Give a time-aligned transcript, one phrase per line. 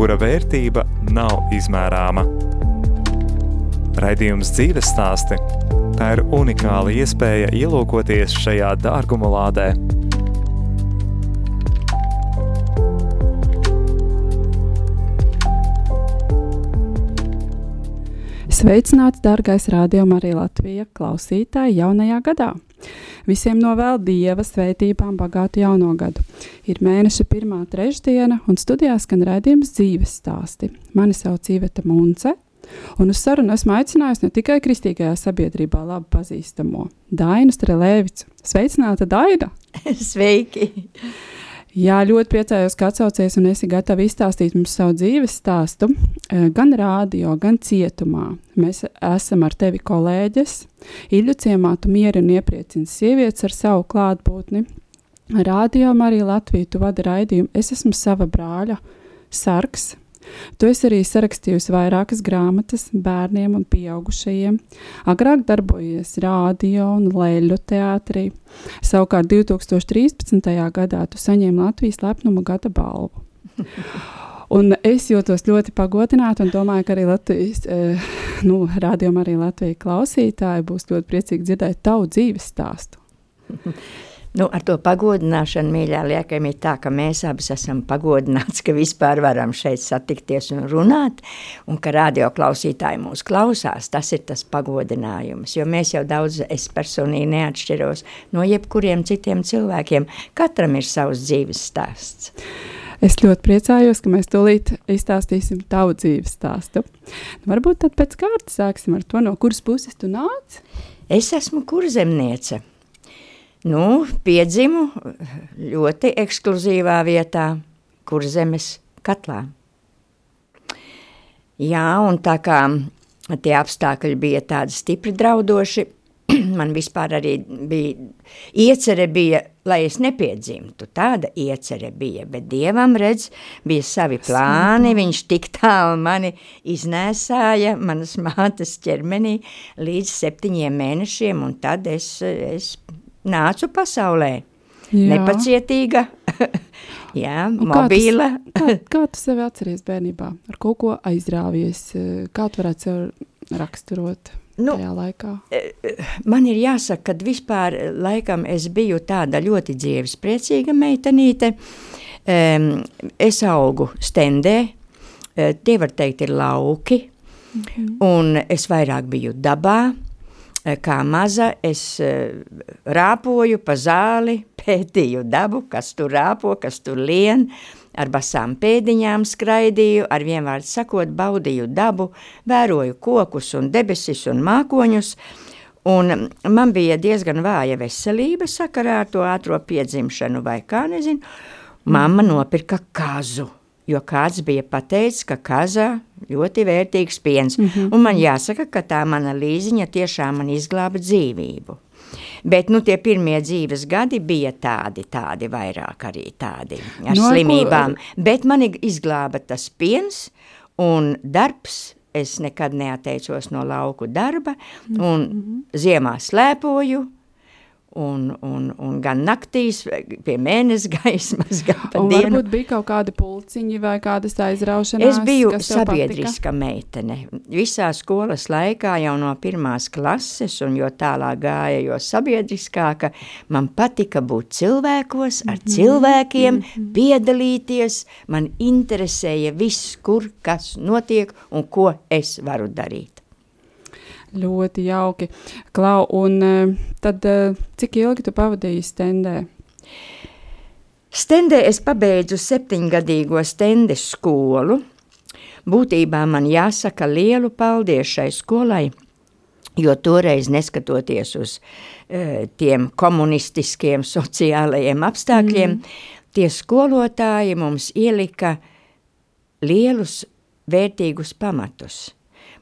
[0.00, 0.80] kura vērtība
[1.12, 2.22] nav izmērāma.
[4.00, 5.36] Raidījums dzīves stāsti–
[5.98, 9.66] tā ir unikāla iespēja ielūkoties šajā dārguma lādē.
[18.60, 22.48] Sveicināts, dārgais rādījuma arī Latvija klausītāji jaunajā gadā!
[23.24, 26.20] Visiem novēl Dieva svētībām bagātu jauno gadu.
[26.68, 30.68] Ir mēneša pirmā trešdiena, un studijā skan raidījums dzīves stāsti.
[30.92, 32.34] Mani sauc Iveta Munce,
[33.00, 38.28] un uz sarunu esmu aicinājusi ne tikai kristīgajā sabiedrībā labi pazīstamo Dainu Strelēvicu.
[38.44, 39.54] Sveicināta, Daina!
[40.12, 40.74] Sveiki!
[41.70, 45.86] Jā, ļoti priecājos, ka atsaucies un esi gatava izstāstīt mums savu dzīves stāstu,
[46.32, 48.38] eh, gan rādio, gan cietumā.
[48.58, 50.66] Mēs esam ar tevi kolēģis.
[51.14, 54.66] Iļu ciemā tu mieri un iepriecini sievietes ar savu klātbūtni.
[55.30, 57.48] Rādio arī Latviju tu vadi raidījumu.
[57.54, 58.78] Es esmu sava brāļa
[59.30, 59.94] sargs,
[60.60, 64.58] Tu esi arī sarakstījusi vairākas grāmatas bērniem un pieaugušajiem.
[65.10, 68.28] Agrāk darbojies rādio un leļu teātrī.
[68.84, 70.50] Savukārt 2013.
[70.76, 73.24] gadā tu saņēmi Latvijas lepnuma gada balvu.
[74.50, 78.08] Un es jūtos ļoti pagodināta un domāju, ka arī Latvijas, eh,
[78.42, 82.98] nu, rādījumā arī Latvijas klausītāji būs ļoti priecīgi dzirdēt tavu dzīves stāstu.
[84.30, 89.18] Nu, ar to pagodināšanu, mīļā, liekam, ir tā, ka mēs abas esam pagodināts, ka vispār
[89.24, 91.18] varam šeit satikties un runāt,
[91.66, 97.26] un ka radioklausītāji mūs klausās, tas ir tas pagodinājums, jo mēs jau daudz, es personīgi
[97.34, 98.04] neatšķiros
[98.36, 100.06] no jebkuriem citiem cilvēkiem,
[100.38, 102.30] katram ir savs dzīves stāsts.
[103.02, 106.86] Es ļoti priecājos, ka mēs tūlīt izstāstīsim tavu dzīves stāstu.
[107.42, 110.62] Nu, varbūt tad pēc kārtas sāksim ar to, no kuras puses tu nāc?
[111.10, 112.60] Es esmu kurzemniece.
[113.68, 114.86] Nu, piedzimu
[115.60, 117.58] ļoti ekskluzīvā vietā,
[118.08, 119.42] kur zemes katlā.
[121.60, 122.62] Jā, un tā kā
[123.44, 125.84] tie apstākļi bija tādi stipri draudoši,
[126.58, 127.34] man vispār arī
[127.68, 128.08] bija,
[128.64, 133.28] iecere bija, lai es nepiedzimtu, tāda iecere bija, bet Dievam, redz,
[133.68, 136.32] bija savi plāni, viņš tik tālu mani
[136.64, 139.36] iznēsāja manas mātes ķermenī
[139.84, 142.72] līdz septiņiem mēnešiem, un tad es, es
[143.28, 144.32] nācu pasaulē.
[144.90, 145.06] Jā.
[145.12, 146.02] Nepacietīga,
[147.22, 148.32] jā, mobīla.
[148.50, 150.30] Kā, tas, kā, kā tu sevi atceries bērnībā?
[150.50, 151.84] Ar kaut ko aizrāvies?
[152.34, 155.36] Kā tu varētu sev raksturot nu, tajā laikā?
[155.54, 155.94] E,
[156.26, 161.54] man ir jāsaka, ka vispār laikam es biju tāda ļoti dzīves priecīga meitenīte.
[162.26, 164.58] Es augu stendē,
[165.38, 166.98] tie var teikt ir lauki,
[167.54, 167.96] -hmm.
[168.02, 170.09] un es vairāk biju dabā, Eh,
[170.64, 172.42] kā maza es eh,
[172.84, 177.48] rāpoju pa zāli, pētīju dabu, kas tur rāpo, kas tur lien,
[177.96, 182.10] ar basām pēdiņām skraidīju, ar vienvārdu sakot, baudīju dabu,
[182.48, 185.14] vēroju kokus un debesis un mākoņus,
[185.90, 191.24] un man bija diezgan vāja veselība sakarā ar to ātro piedzimšanu vai kā, nezinu,
[191.88, 193.48] mamma nopirka kazu
[193.90, 197.58] jo kāds bija pateicis, ka kaza ļoti vērtīgs piens.
[197.58, 197.94] Mm -hmm.
[197.94, 201.76] Un man jāsaka, ka tā mana līziņa tiešām man izglāba dzīvību.
[202.44, 207.94] Bet nu, tie pirmie dzīves gadi bija tādi, tādi vairāk arī tādi ar no, slimībām.
[207.94, 208.22] Ko...
[208.22, 210.30] Bet man izglāba tas piens
[210.78, 211.96] un darbs.
[212.12, 214.56] Es nekad neatteicos no lauku darba
[214.88, 215.78] un mm -hmm.
[215.78, 217.06] ziemā slēpoju,
[217.90, 219.80] Un, un, un gan naktīs,
[220.22, 222.36] pie mēnesi gaismas, gan pa un dienu.
[222.36, 225.16] Varbūt bija kaut kādi pulciņi vai kādas aizraušanās.
[225.16, 227.24] Es biju sabiedriska meitene.
[227.50, 233.10] Visā skolas laikā jau no pirmās klases, un jo tālāk gāja, jo sabiedriskāka,
[233.50, 235.74] man patika būt cilvēkos, ar mm -hmm.
[235.74, 236.92] cilvēkiem, mm -hmm.
[236.94, 238.04] piedalīties.
[238.28, 243.19] Man interesēja viss, kur kas notiek un ko es varu darīt.
[244.30, 245.26] Ļoti jauki.
[245.74, 249.34] Klau, un uh, tad uh, cik ilgi tu pavadīji stendē?
[251.10, 254.78] Stendē es pabeidzu septiņgadīgo stendes skolu.
[255.70, 258.84] Būtībā man jāsaka lielu paldies šai skolai,
[259.76, 265.98] jo toreiz neskatoties uz uh, tiem komunistiskiem sociālajiem apstākļiem, mm.
[266.38, 268.60] tie skolotāji mums ielika
[269.66, 270.22] lielus
[270.70, 272.12] vērtīgus pamatus.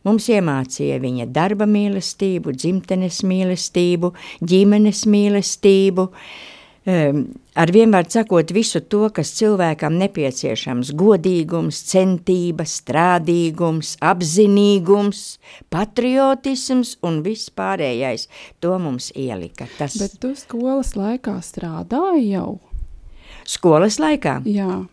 [0.06, 4.12] Mums iemācīja viņa darba mīlestību, dzimtenes mīlestību,
[4.46, 6.06] ģimenes mīlestību,
[6.88, 7.24] um,
[7.58, 15.24] ar vienvārdu sakot visu to, kas cilvēkam nepieciešams- godīgums, centība, strādīgums, apzinīgums,
[15.74, 18.28] patriotisms un viss pārējais.
[18.60, 19.66] To mums ielika.
[19.78, 19.98] Tas...
[19.98, 22.60] Bet tu skolas laikā strādāji jau?
[23.48, 24.42] Skolas laikā?
[24.46, 24.86] Jā.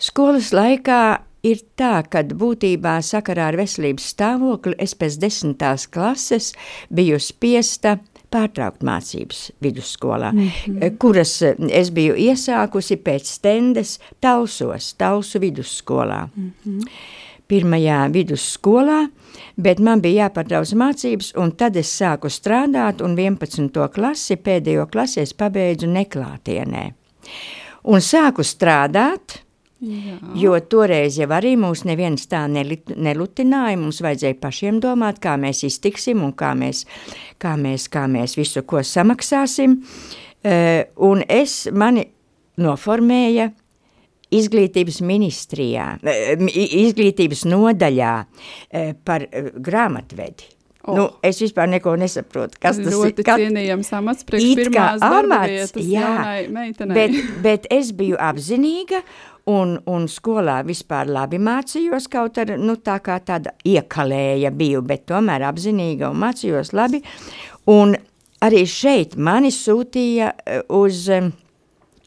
[0.00, 6.52] Skolas laikā ir tā, ka būtībā sakarā ar veselības stāvokli es pēc desmitās klases
[6.92, 7.98] biju spiesta
[8.30, 10.98] pārtraukt mācības vidusskolā, mm -hmm.
[10.98, 16.28] kuras eh, es biju iesākusi pēc stendes Talsos, Talsu vidusskolā.
[16.36, 16.88] Mm -hmm.
[17.48, 19.08] Pirmajā vidusskolā,
[19.56, 23.88] bet man bija jāpārtrauc mācības, un tad es sāku strādāt, un 11.
[23.88, 26.92] klasi, pēdējo klasi es pabeidzu neklātienē.
[27.84, 29.42] Un sāku strādāt,
[29.80, 30.18] Jā.
[30.36, 36.20] Jo toreiz jau arī mūs neviens tā nelutināja, mums vajadzēja pašiem domāt, kā mēs iztiksim
[36.26, 36.84] un kā mēs,
[37.40, 39.78] kā mēs, kā mēs visu ko samaksāsim.
[40.40, 42.04] Uh, un es mani
[42.60, 43.50] noformēja
[44.36, 46.46] izglītības ministrijā, uh,
[46.84, 50.56] izglītības nodaļā uh, par grāmatvedi.
[50.88, 50.96] Oh.
[50.96, 53.26] Nu, es vispār neko nesaprotu, kas tas ļoti ir.
[53.28, 56.94] Ļoti cienījams amats priekš pirmās darba vietas jaunai meitenei.
[56.96, 59.02] Bet, bet es biju apzinīga
[59.46, 65.06] un, un skolā vispār labi mācījos, kaut ar, nu, tā kā tāda iekalēja biju, bet
[65.10, 67.02] tomēr apzinīga un mācījos labi.
[67.70, 67.94] Un
[68.44, 71.08] arī šeit mani sūtīja eh, uz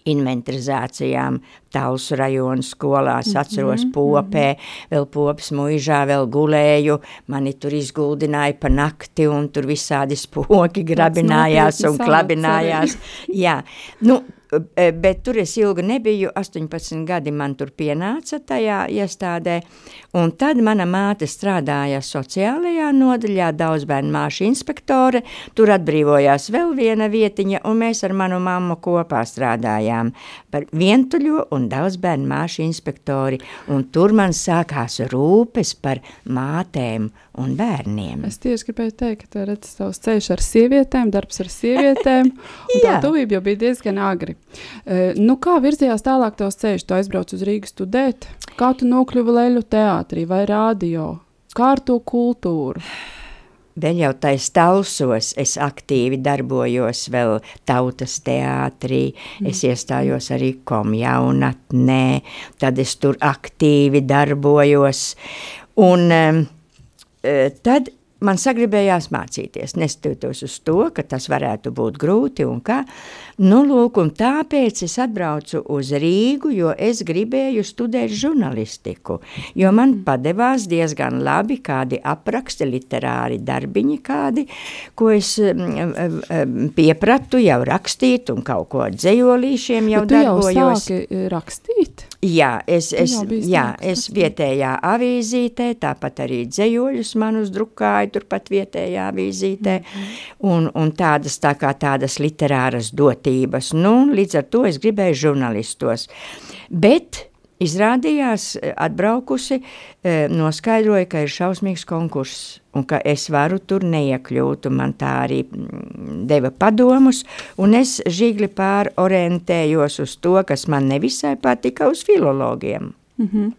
[0.09, 1.38] inventarizācijām
[1.74, 4.91] Talsu rajonu skolās, mm -hmm, atceros popē, mm -hmm.
[4.91, 11.89] vēl popas muižā vēl gulēju, mani tur izguldināja pa nakti un tur visādi spoki grabinājās
[11.89, 12.97] un klabinājās.
[13.27, 13.63] Jā,
[14.01, 14.21] nu,
[14.75, 19.59] bet tur es ilgi nebiju, 18 gadi man tur pienāca tajā iestādē,
[20.19, 25.23] un tad mana māte strādāja sociālajā nodaļā, daudzbērnu māšu inspektore,
[25.57, 30.13] tur atbrīvojās vēl viena vietiņa, un mēs ar manu mammu kopā strādājām
[30.53, 33.41] par vientuļo un daudz bērnu māšu inspektori,
[33.73, 37.09] un tur man sākās rūpes par mātēm
[37.41, 38.25] un bērniem.
[38.27, 42.30] Es tieši gribēju teikt, ka redz tavs ceļš ar sievietēm, darbs ar sievietēm,
[42.75, 44.35] un tā tuvība jau bija diezgan agri.
[44.35, 46.85] Uh, nu, kā virzījās tālāk tavs ceļš?
[46.85, 51.09] Tu aizbrauc uz Rīgas studēt, kā tu nokļuvi Leļu teātrī vai rādio?
[51.53, 52.81] Kā ar to kultūru?
[53.74, 59.50] Vēl jau tais talsos es aktīvi darbojos vēl tautas teātrī, mm.
[59.50, 62.06] es iestājos arī komjaunatnē,
[62.62, 65.15] tad es tur aktīvi darbojos.
[65.81, 66.44] Un um,
[67.63, 67.89] tad
[68.25, 72.83] man sagribējās mācīties, neskatoties uz to, ka tas varētu būt grūti un kā.
[73.43, 79.19] Nu, lūk, un tāpēc es atbraucu uz Rīgu, jo es gribēju studēt žurnalistiku,
[79.57, 84.45] jo man padevās diezgan labi kādi apraksti, literāri darbiņi kādi,
[84.95, 90.53] ko es um, piepratu jau rakstīt un kaut ko dzējolīšiem jau Bet tu darbojos.
[90.53, 92.07] jau sāki rakstīt?
[92.23, 93.17] Jā, es, es,
[93.49, 100.48] jā, es vietējā avīzītē, tāpat arī dzējoļus man uzdrukāju, turpat vietējā avīzītē, mm -hmm.
[100.54, 103.74] un, un tādas tā kā tādas literāras dotības.
[103.74, 106.07] Nu, līdz ar to es gribēju žurnalistos.
[106.69, 107.27] Bet
[107.63, 109.60] izrādījās, atbraukusi,
[110.03, 115.12] e, noskaidroja, ka ir šausmīgs konkurss un ka es varu tur neiekļūt, un man tā
[115.27, 117.24] arī mm, deva padomus,
[117.62, 122.93] un es žigli pārorientējos uz to, kas man nevisai patika uz filologiem.
[123.17, 123.51] Mm -hmm.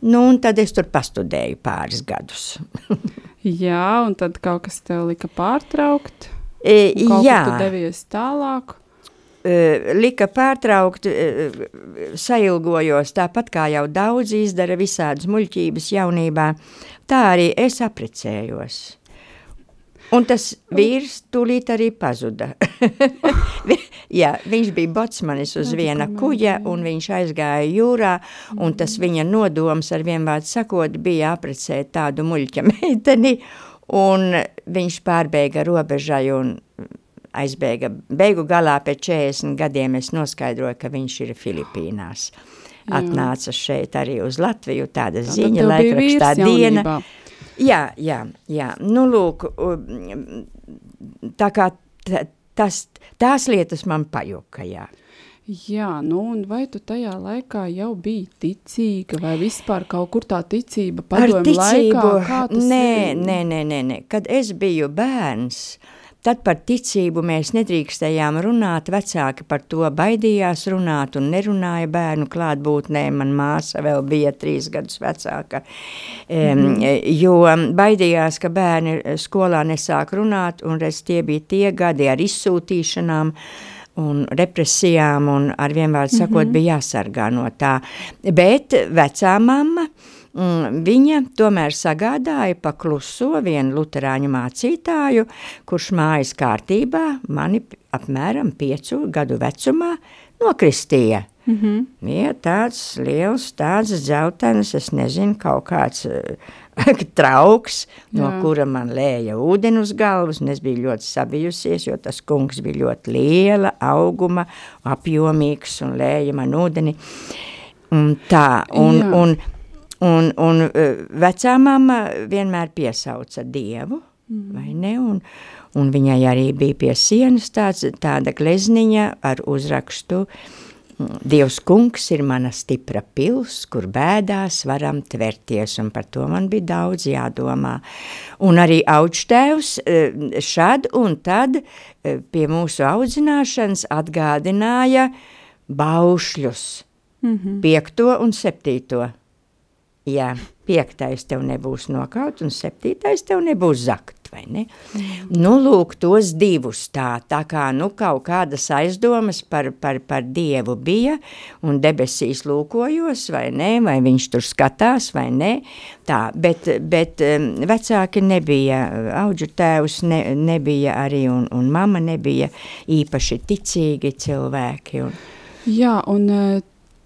[0.00, 2.58] Nu, un tad es tur pastudēju pāris gadus.
[3.46, 6.28] Jā, un tad kaut kas tev lika pārtraukt.
[6.60, 6.92] E,
[7.24, 8.76] jā, tu devies tālāk.
[9.40, 11.48] E, lika pārtraukt, e,
[12.20, 16.50] sailgojos tāpat kā jau daudz izdara visādas muļķības jaunībā,
[17.08, 18.99] tā arī es aprecējos.
[20.16, 22.52] Un tas vīrs tūlīt arī pazuda.
[24.20, 28.16] Jā, viņš bija botsmanis uz viena kuģa, un viņš aizgāja jūrā,
[28.80, 33.36] tas viņa nodoms ar vienvārdu sakot bija aprecēt tādu muļķa meiteni,
[34.66, 36.56] viņš pārbēga robežai un
[37.30, 37.92] aizbēga.
[38.10, 42.30] Beigu galā pēc 40 gadiem es noskaidroju, ka viņš ir Filipīnās.
[42.90, 46.98] Atnāca šeit arī uz Latviju, tāda Tā, ziņa laikrakstā diena.
[47.60, 48.72] Jā, jā, jā.
[48.80, 49.46] Nu, lūk,
[51.40, 51.70] tā kā
[52.56, 52.80] tas,
[53.20, 54.88] tās lietas man pajuka, jā.
[55.50, 60.38] Jā, nu un vai tu tajā laikā jau biji ticīga vai vispār kaut kur tā
[60.46, 62.04] ticība padomju laikā?
[62.28, 63.18] Kā tas nē, ir?
[63.18, 63.96] nē, nē, nē, nē.
[64.12, 65.80] Kad es biju bērns,
[66.26, 73.06] tad par ticību mēs nedrīkstējām runāt, vecāki par to baidījās runāt un nerunāja bērnu klātbūtnē,
[73.16, 75.62] man māsa vēl bija trīs gadus vecāka,
[76.28, 76.78] mm.
[77.16, 77.40] jo
[77.76, 83.34] baidījās, ka bērni skolā nesāk runāt, un reiz tie bija tie gadi ar izsūtīšanām,
[84.00, 86.52] un represijām, un ar vienvārdu sakot, mm -hmm.
[86.52, 87.80] bija jāsargā no tā.
[88.22, 95.26] Bet vecā mamma, mm, viņa tomēr sagādāja pa kluso vienu luterāņu mācītāju,
[95.66, 99.96] kurš mājas kārtībā mani apmēram piecu gadu vecumā
[100.40, 101.24] nokristīja.
[101.46, 101.86] Mm -hmm.
[102.08, 106.06] Ja, tāds liels, tāds dzeltenis, es nezinu, kaut kāds
[107.18, 108.40] trauks, no Jā.
[108.42, 112.84] kura man lēja ūdeni uz galvas, un es biju ļoti sabijusies, jo tas kungs bija
[112.84, 114.46] ļoti liela auguma,
[114.84, 116.94] apjomīgs un lēja man ūdeni.
[117.90, 119.12] Un tā, un, Jā.
[119.14, 119.36] un,
[120.00, 120.86] un, un e,
[121.22, 124.48] vecā mamma vienmēr piesauca Dievu, mm.
[124.56, 125.20] vai ne, un,
[125.76, 130.26] un viņai arī bija pie sienas tāds, tāda glezniņa ar uzrakstu
[131.00, 136.66] Dievs kungs ir mana stipra pils, kur bēdās varam tverties, un par to man bija
[136.74, 137.78] daudz jādomā.
[138.44, 145.08] Un arī augštēvs eh, šad un tad eh, pie mūsu audzināšanas atgādināja
[145.70, 146.66] baušļus,
[147.22, 147.60] mm -hmm.
[147.64, 149.08] piekto un septīto.
[150.08, 150.32] Jā,
[150.64, 154.66] piektais tev nebūs nokaut, un septītais tev nebūs zakt ne?
[155.30, 160.76] Nu, lūk, tos divus tā, tā kā, nu, kaut kādas aizdomas par, par, par Dievu
[160.76, 161.16] bija,
[161.66, 165.52] un debesīs lūkojos, vai ne, vai viņš tur skatās, vai ne,
[166.08, 167.22] tā, bet, bet
[167.70, 168.80] vecāki nebija,
[169.24, 172.50] auģu tēvs ne, nebija arī, un, un mama nebija
[172.90, 175.04] īpaši ticīgi cilvēki.
[175.06, 175.14] Un...
[175.70, 176.58] Jā, un uh,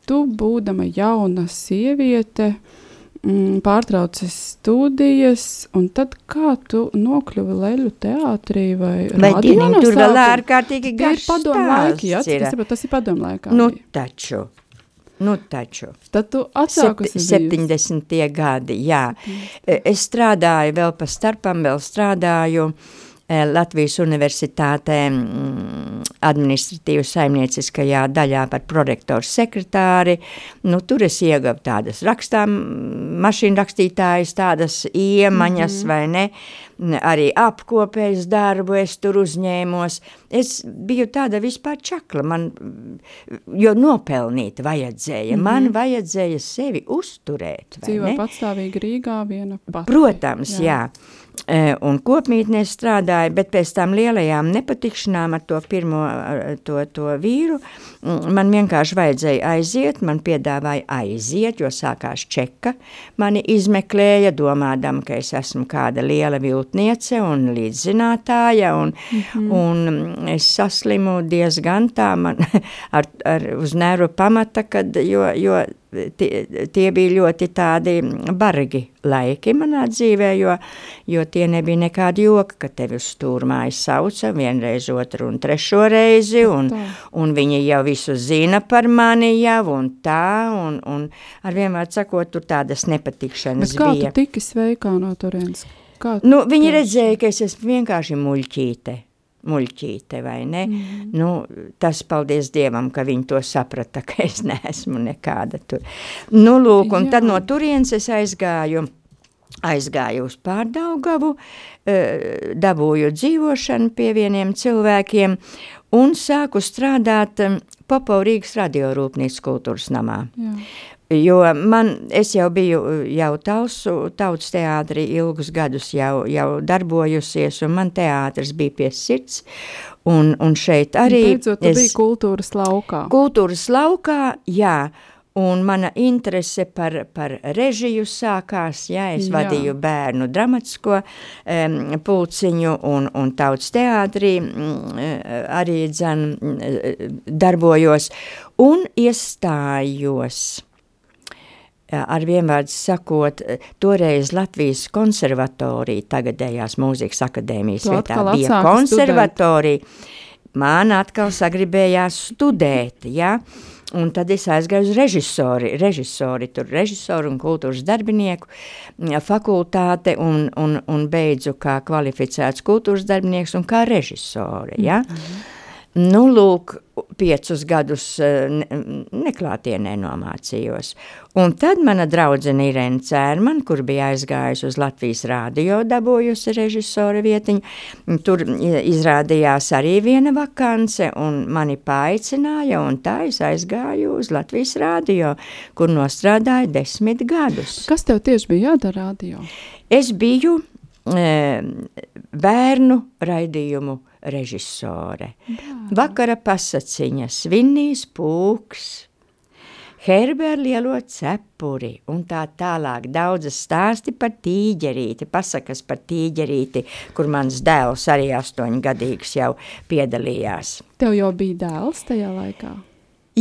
[0.07, 2.84] tu būdama jauna sieviete, uh,
[3.65, 5.45] pārtraucis studijas,
[5.77, 11.65] un tad kā tu nokļuvi Leļu teātrī vai Vai dienīgi tur vēl ārkārtīgi garš padomu
[11.69, 12.45] laiki, jā, ir.
[12.51, 13.55] Saprot, tas ir padomu laikā.
[13.55, 14.45] Nu taču.
[15.25, 15.93] Nu, taču.
[16.13, 18.17] Tad tu atsākusi Set, 70.
[18.35, 19.07] gadi, jā.
[19.15, 19.81] Mm.
[19.87, 28.67] Es strādāju vēl pa starpam, vēl strādāju uh, Latvijas Universitātē mm, administratīvu saimnieciskajā daļā par
[28.69, 30.19] prorektoru sekretāri.
[30.69, 32.53] Nu, tur es iegavu tādas rakstām,
[33.25, 35.89] mašīnu rakstītājas, tādas iemaņas mm -hmm.
[35.89, 40.01] vai ne, arī apkopējas darbu es tur uzņēmos.
[40.29, 42.51] Es biju tāda vispār čakla, man,
[43.47, 45.43] jo nopelnīt vajadzēja, mm -hmm.
[45.43, 47.81] man vajadzēja sevi uzturēt.
[47.81, 49.93] Dzīvo patstāvīgi Rīgā viena pati.
[49.93, 50.65] Protams, jā.
[50.65, 51.23] jā.
[51.45, 56.05] E, un kopmītnēs strādāja, bet pēc tam lielajām nepatikšanām ar to pirmo
[56.65, 57.59] to, to vīru
[58.05, 62.75] man vienkārši vajadzēja aiziet, man piedāvāja aiziet, jo sākās čeka,
[63.21, 69.53] mani izmeklēja, domādam, ka es esmu kāda liela viltniece un līdzzinātāja, un, mm -hmm.
[69.53, 72.37] un es saslimu diezgan tā man
[72.97, 75.65] ar, ar uz nervu pamata, kad, jo, jo
[76.19, 77.95] tie, tie bija ļoti tādi
[78.35, 80.57] bargi laiki manā dzīvē, jo,
[81.11, 86.45] jo tie nebija nekādi joki, ka tevi uz stūrmājas sauca vienreiz, otru un trešo reizi,
[86.49, 86.73] un,
[87.13, 91.09] un viņi jau visu zina par mani jau, un tā, un, un
[91.45, 94.11] ar vienvārdu sakot, tur tādas nepatikšanas Bet kā bija.
[94.11, 95.67] kā tu tiki sveikā no turienes?
[96.03, 99.01] Kā nu, viņi redzēja, ka es esmu vienkārši muļķīte
[99.49, 100.65] muļķīte, vai ne?
[100.67, 101.05] Mm.
[101.17, 101.31] Nu,
[101.83, 105.85] tas paldies Dievam, ka viņi to saprata, ka es neesmu nekāda tur.
[106.35, 107.17] Nu, lūk, un Jā.
[107.17, 108.87] tad no turienes es aizgāju,
[109.65, 111.35] aizgāju uz Pārdaugavu,
[111.87, 115.39] eh, dabūju dzīvošanu pie vieniem cilvēkiem
[115.95, 120.25] un sāku strādāt eh, Popo Rīgas radiorūpnīcas kultūras namā.
[120.41, 120.55] Jā.
[121.13, 122.81] Jo man, es jau biju
[123.13, 129.43] jau tausu, tautas teātrī ilgus gadus jau, jau darbojusies, un man teātris bija pie sirds,
[130.09, 131.21] un, un šeit arī...
[131.35, 133.05] Beidzot, tu es, biji kultūras laukā.
[133.13, 134.79] Kultūras laukā, jā,
[135.37, 139.37] un mana interese par, par režiju sākās, jā, es jā.
[139.37, 145.01] vadīju bērnu dramatisko um, pulciņu un, un tautas teātrī um,
[145.61, 146.31] arī dzen
[147.29, 148.09] darbojos,
[148.63, 150.63] un iestājos
[152.03, 153.43] ar vienvārdu sakot,
[153.83, 160.59] toreiz Latvijas konservatorija, tagadējās mūzikas akadēmijas tu vietā bija konservatorija, studēt.
[160.61, 163.39] man atkal sagribējās studēt, ja?
[163.95, 168.49] Un tad es aizgāju uz režisori, režisori, tur režisoru un kultūras darbinieku
[169.23, 175.05] fakultāte un, un, un beidzu kā kvalificēts kultūras darbinieks un kā režisori, ja?
[175.05, 175.45] Mm -hmm.
[175.95, 176.73] Nu, lūk,
[177.19, 178.67] piecus gadus eh, ne,
[179.15, 180.95] neklātienē nomācījos.
[181.39, 187.63] Un tad mana draudzene Irēna Cērman, kur bija aizgājusi uz Latvijas rādio, dabūjusi režisora vietiņu,
[188.27, 195.35] tur izrādījās arī viena vakance, un mani paaicināja, un tā es aizgāju uz Latvijas rādio,
[195.79, 197.85] kur nostrādāju desmit gadus.
[197.91, 199.43] Kas tev tieši bija jādara rādio?
[199.95, 200.59] Es biju
[201.15, 201.63] e,
[202.35, 203.99] bērnu raidījumu
[204.33, 205.35] režisore.
[205.95, 208.87] Vakara pasaciņas, Vinnijas pūks,
[210.05, 216.83] Herbēra lielo cepuri un tā tālāk daudzas stāsti par tīģerīti, pasakas par tīģerīti,
[217.17, 219.55] kur mans dēls arī astoņgadīgs jau
[219.89, 220.83] piedalījās.
[221.01, 222.75] Tev jau bija dēls tajā laikā?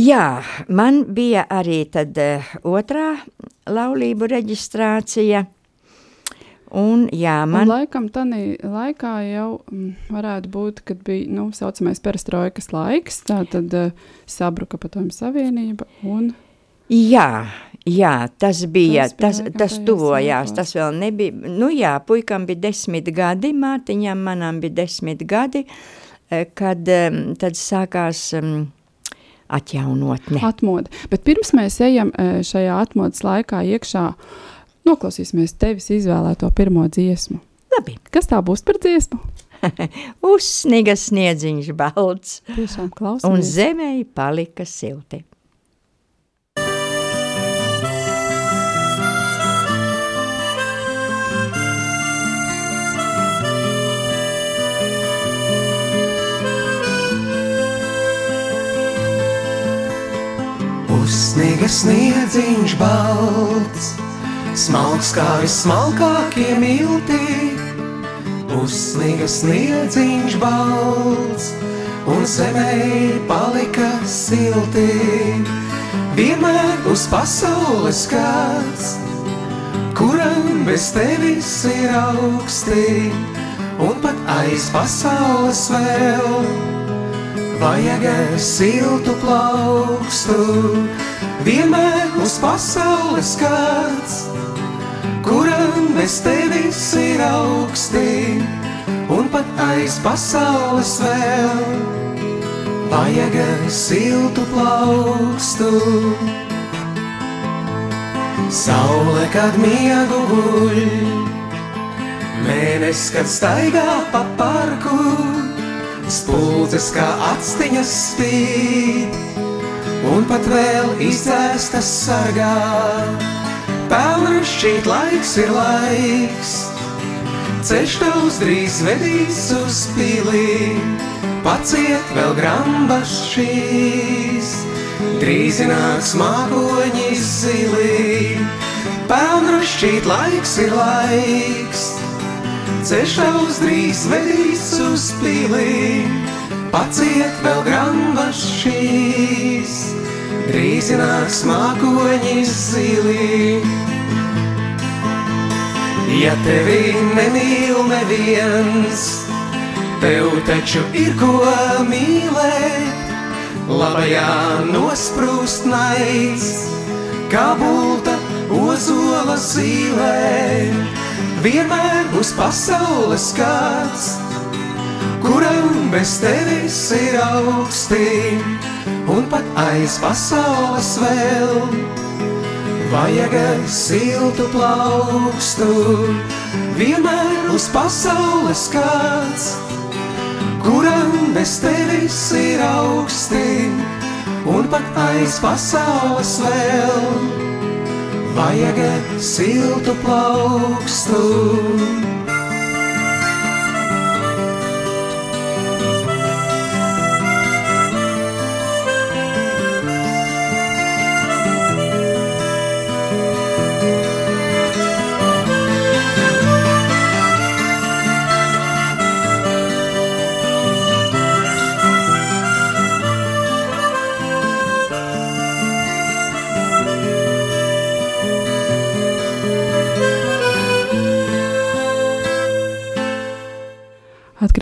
[0.00, 0.40] Jā,
[0.74, 3.12] man bija arī tad uh, otrā
[3.70, 5.44] laulību reģistrācija,
[6.74, 7.68] Un, jā, man...
[7.68, 13.20] un laikam tādā laikā jau m, varētu būt, kad bija tā nu, saucamais perestroikas laiks,
[13.28, 13.92] tā tad uh,
[14.26, 15.86] sabruka padomju savienība.
[16.02, 16.32] Un...
[16.90, 17.46] Jā,
[17.86, 23.06] jā, tas bija, tas, tas, tas tuvojās, tas vēl nebija, nu jā, puikam bija desmit
[23.14, 25.62] gadi, Mārtiņam manam bija desmit gadi,
[26.58, 26.90] kad
[27.38, 28.66] tad sākās um,
[29.54, 30.42] atjaunotne.
[30.42, 34.50] Atmoda, bet pirms mēs ejam šajā atmodas laikā iekšā, uh,
[34.84, 37.38] Noklausīsimies tevis izvēlēto pirmo dziesmu.
[37.72, 37.96] Labi.
[38.12, 39.20] Kas tā būs par dziesmu?
[40.34, 42.42] Uzsniga sniedziņš balts.
[42.52, 43.30] Tiešām klausamies.
[43.32, 45.24] Un zemē palika silti.
[60.92, 63.94] Uzsniga sniedziņš balts
[64.54, 67.54] smalks kā vismalkākie milti,
[68.54, 71.48] uzsniga sniedziņš balts,
[72.06, 74.90] un zemē palika silti.
[76.14, 78.92] Vienmēr uz pasaules kāds,
[79.98, 83.10] kuram bez tevis ir augsti,
[83.82, 86.46] un pat aiz pasaules vēl
[87.58, 88.06] vajag
[88.38, 90.38] siltu plaukstu.
[91.44, 94.33] Vienmēr uz pasaules kāds,
[95.24, 98.40] kuram bez tevis ir augsti,
[99.08, 101.62] un pat aiz pasaules vēl
[102.92, 103.36] vajag
[103.68, 105.70] siltu plaukstu.
[108.54, 110.80] Saule, kad miegu guļ,
[112.44, 115.00] mēnesis, kad staigā pa parku,
[116.06, 119.16] spuldzes kā atstiņas spīd,
[120.12, 122.52] un pat vēl izdzēstas sargā
[123.94, 126.52] pelnu šķīt laiks ir laiks.
[127.64, 130.74] Ceļš tavs drīz vedīs uz pilī,
[131.44, 134.50] paciet vēl grambas šīs.
[135.22, 138.34] Drīz nāks mākoņi zilī,
[139.10, 141.86] pelnu šķīt laiks ir laiks.
[142.84, 146.02] Ceļš tavs drīz vedīs uz pilī,
[146.74, 149.78] paciet vēl grambas šīs.
[150.44, 153.62] Drīz nāks mākoņi zilī.
[156.20, 159.06] Ja tevi nemīl neviens,
[160.02, 161.40] tev taču ir ko
[161.88, 163.00] mīlēt.
[163.72, 166.50] Labajā nosprūst naids,
[167.32, 168.18] kā bulta
[168.52, 170.68] ozola zīlē.
[171.40, 174.12] Vienmēr būs pasaules kāds,
[175.24, 178.54] kuram bez tevis ir augstīgi
[179.08, 181.60] un pat aiz pasaules vēl.
[182.92, 183.34] Vajag
[183.66, 185.68] siltu plaukstu,
[186.78, 189.48] vienmēr uz pasaules kāds,
[190.62, 193.72] kuram bez tevis ir augsti,
[194.46, 197.08] un pat aiz pasaules vēl.
[198.34, 198.80] Vajag
[199.22, 201.24] siltu plaukstu.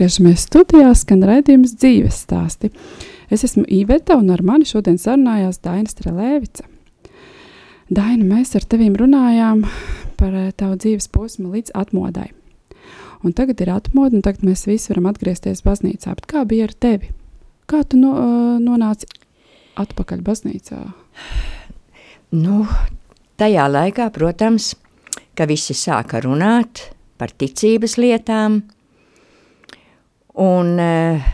[0.03, 2.73] Atgriežamies studijā, skan raidījums dzīves stāsti.
[3.31, 6.67] Es esmu Iveta un ar mani šodien sarunājās Daina Strelēvica.
[7.87, 9.63] Daina, mēs ar tevīm runājām
[10.19, 12.33] par eh, tavu dzīves posmu līdz atmodai.
[13.23, 16.19] Un tagad ir atmoda, un tagad mēs visi varam atgriezties baznīcā.
[16.19, 17.15] Bet kā bija ar tevi?
[17.71, 18.13] kā tu no,
[18.59, 19.07] nonāci
[19.79, 20.83] atpakaļ baznīcā?
[22.43, 22.67] Nu,
[23.39, 24.73] tajā laikā, protams,
[25.39, 26.89] ka visi sāka runāt
[27.23, 28.65] par ticības lietām,
[30.41, 31.33] un uh,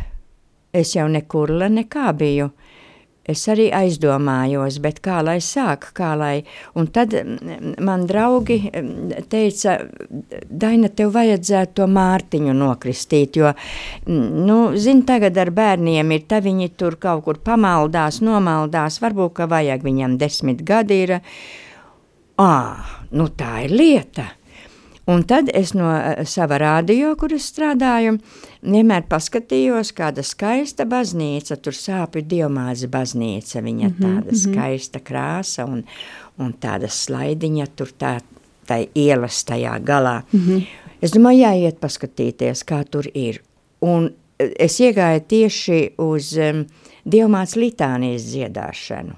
[0.73, 2.51] es jau nekur nekā biju.
[3.29, 6.39] Es arī aizdomājos, bet kā lai sāk, kā lai.
[6.81, 9.75] Un tad mm, man draugi mm, teica,
[10.49, 13.53] Daina, tev vajadzētu to Mārtiņu nokristīt, jo,
[14.07, 19.37] mm, nu, zini, tagad ar bērniem ir, tā viņi tur kaut kur pamaldās, nomaldās, varbūt,
[19.43, 21.19] ka vajag viņam desmit gadi ir.
[22.39, 22.53] Ā,
[23.13, 24.31] nu tā ir lieta.
[25.09, 28.19] Un tad es no uh, sava rādio, kur es strādāju,
[28.61, 34.43] vienmēr paskatījos, kāda skaista baznīca, tur sāpju dievmāza baznīca, viņa mm -hmm, tāda mm -hmm.
[34.45, 35.85] skaista krāsa un,
[36.39, 38.21] un tāda slaidiņa tur tā,
[38.67, 40.23] tai ielas tajā galā.
[40.33, 40.67] Mm -hmm.
[41.03, 43.43] Es domāju, jāiet paskatīties, kā tur ir.
[43.81, 46.67] Un eh, es iegāju tieši uz um,
[47.07, 49.15] dievmāts litānijas dziedāšanu.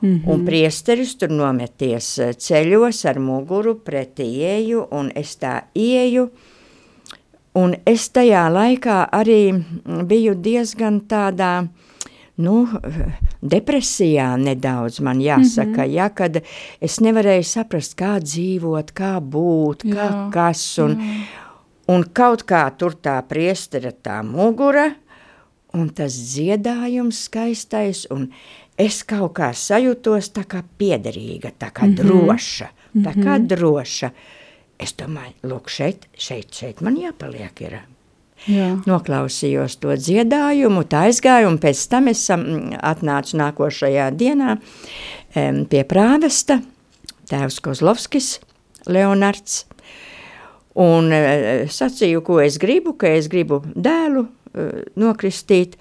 [0.00, 0.32] Mm -hmm.
[0.32, 6.28] Un priesteris tur nometies eh, ceļos ar muguru pretī ieju, un es tā ieju,
[7.54, 9.64] un es tajā laikā arī
[10.06, 11.68] biju diezgan tādā,
[12.36, 12.66] nu,
[13.42, 15.94] depresijā nedaudz, man jāsaka, mm -hmm.
[15.94, 16.40] ja, kad
[16.80, 21.94] es nevarēju saprast, kā dzīvot, kā būt, jā, kā kas, un, jā.
[21.94, 24.94] un kaut kā tur tā priestera tā mugura,
[25.74, 28.30] un tas dziedājums skaistais, un
[28.80, 32.04] es kaut kā sajūtos tā kā piederīga, tā kā mm -hmm.
[32.04, 33.46] droša, tā kā mm -hmm.
[33.46, 34.10] droša.
[34.78, 37.80] Es domāju, lūk, šeit, šeit, šeit man jāpaliek ir.
[38.48, 38.78] Jā.
[38.86, 46.62] Noklausījos to dziedājumu, tā aizgāju, un pēc tam es atnācu nākošajā dienā um, pie prāvesta,
[47.28, 48.40] tēvs Kozlovskis,
[48.88, 49.66] Leonards,
[50.74, 55.76] un uh, sacīju, ko es gribu, ka es gribu dēlu uh, nokristīt,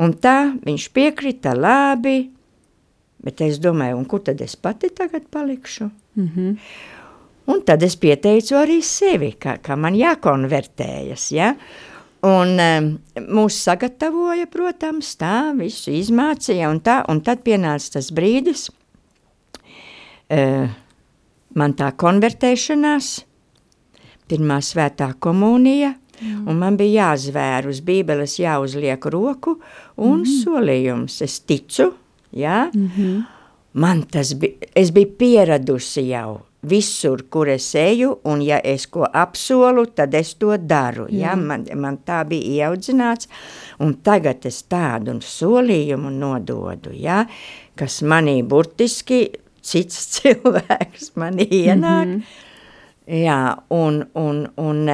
[0.00, 2.30] Un tā viņš piekrita labi,
[3.22, 5.90] bet es domāju, un kur tad es pati tagad palikšu?
[6.16, 6.56] Mm -hmm.
[7.46, 11.54] Un tad es pieteicu arī sevi, ka, ka man jākonvertējas, ja?
[12.22, 18.68] Un um, mūs sagatavoja, protams, tā, visu izmācīja un tā, un tad pienāca tas brīdis,
[20.30, 20.68] uh,
[21.54, 23.24] man tā konvertēšanās,
[24.30, 26.38] pirmā svētā komunija, Jā.
[26.46, 29.58] Un man bija jāzvēr uz bībeles, jāuzliek roku
[29.96, 30.38] un mm.
[30.44, 31.20] solījums.
[31.26, 31.92] Es ticu,
[32.30, 32.70] jā.
[32.74, 33.22] Mm -hmm.
[33.72, 39.06] Man tas bija, es biju pieradusi jau visur, kur es eju, un ja es ko
[39.12, 41.08] apsolu, tad es to daru.
[41.10, 41.32] Jā.
[41.32, 41.36] Ja?
[41.36, 43.28] Man, man tā bija ieaudzināts,
[43.82, 47.24] un tagad es tādu solījumu nododu, ja?
[47.78, 49.24] kas manī burtiski
[49.62, 52.06] cits cilvēks manī ienāk.
[52.06, 52.48] Mm -hmm.
[53.06, 54.88] Jā, un, un, un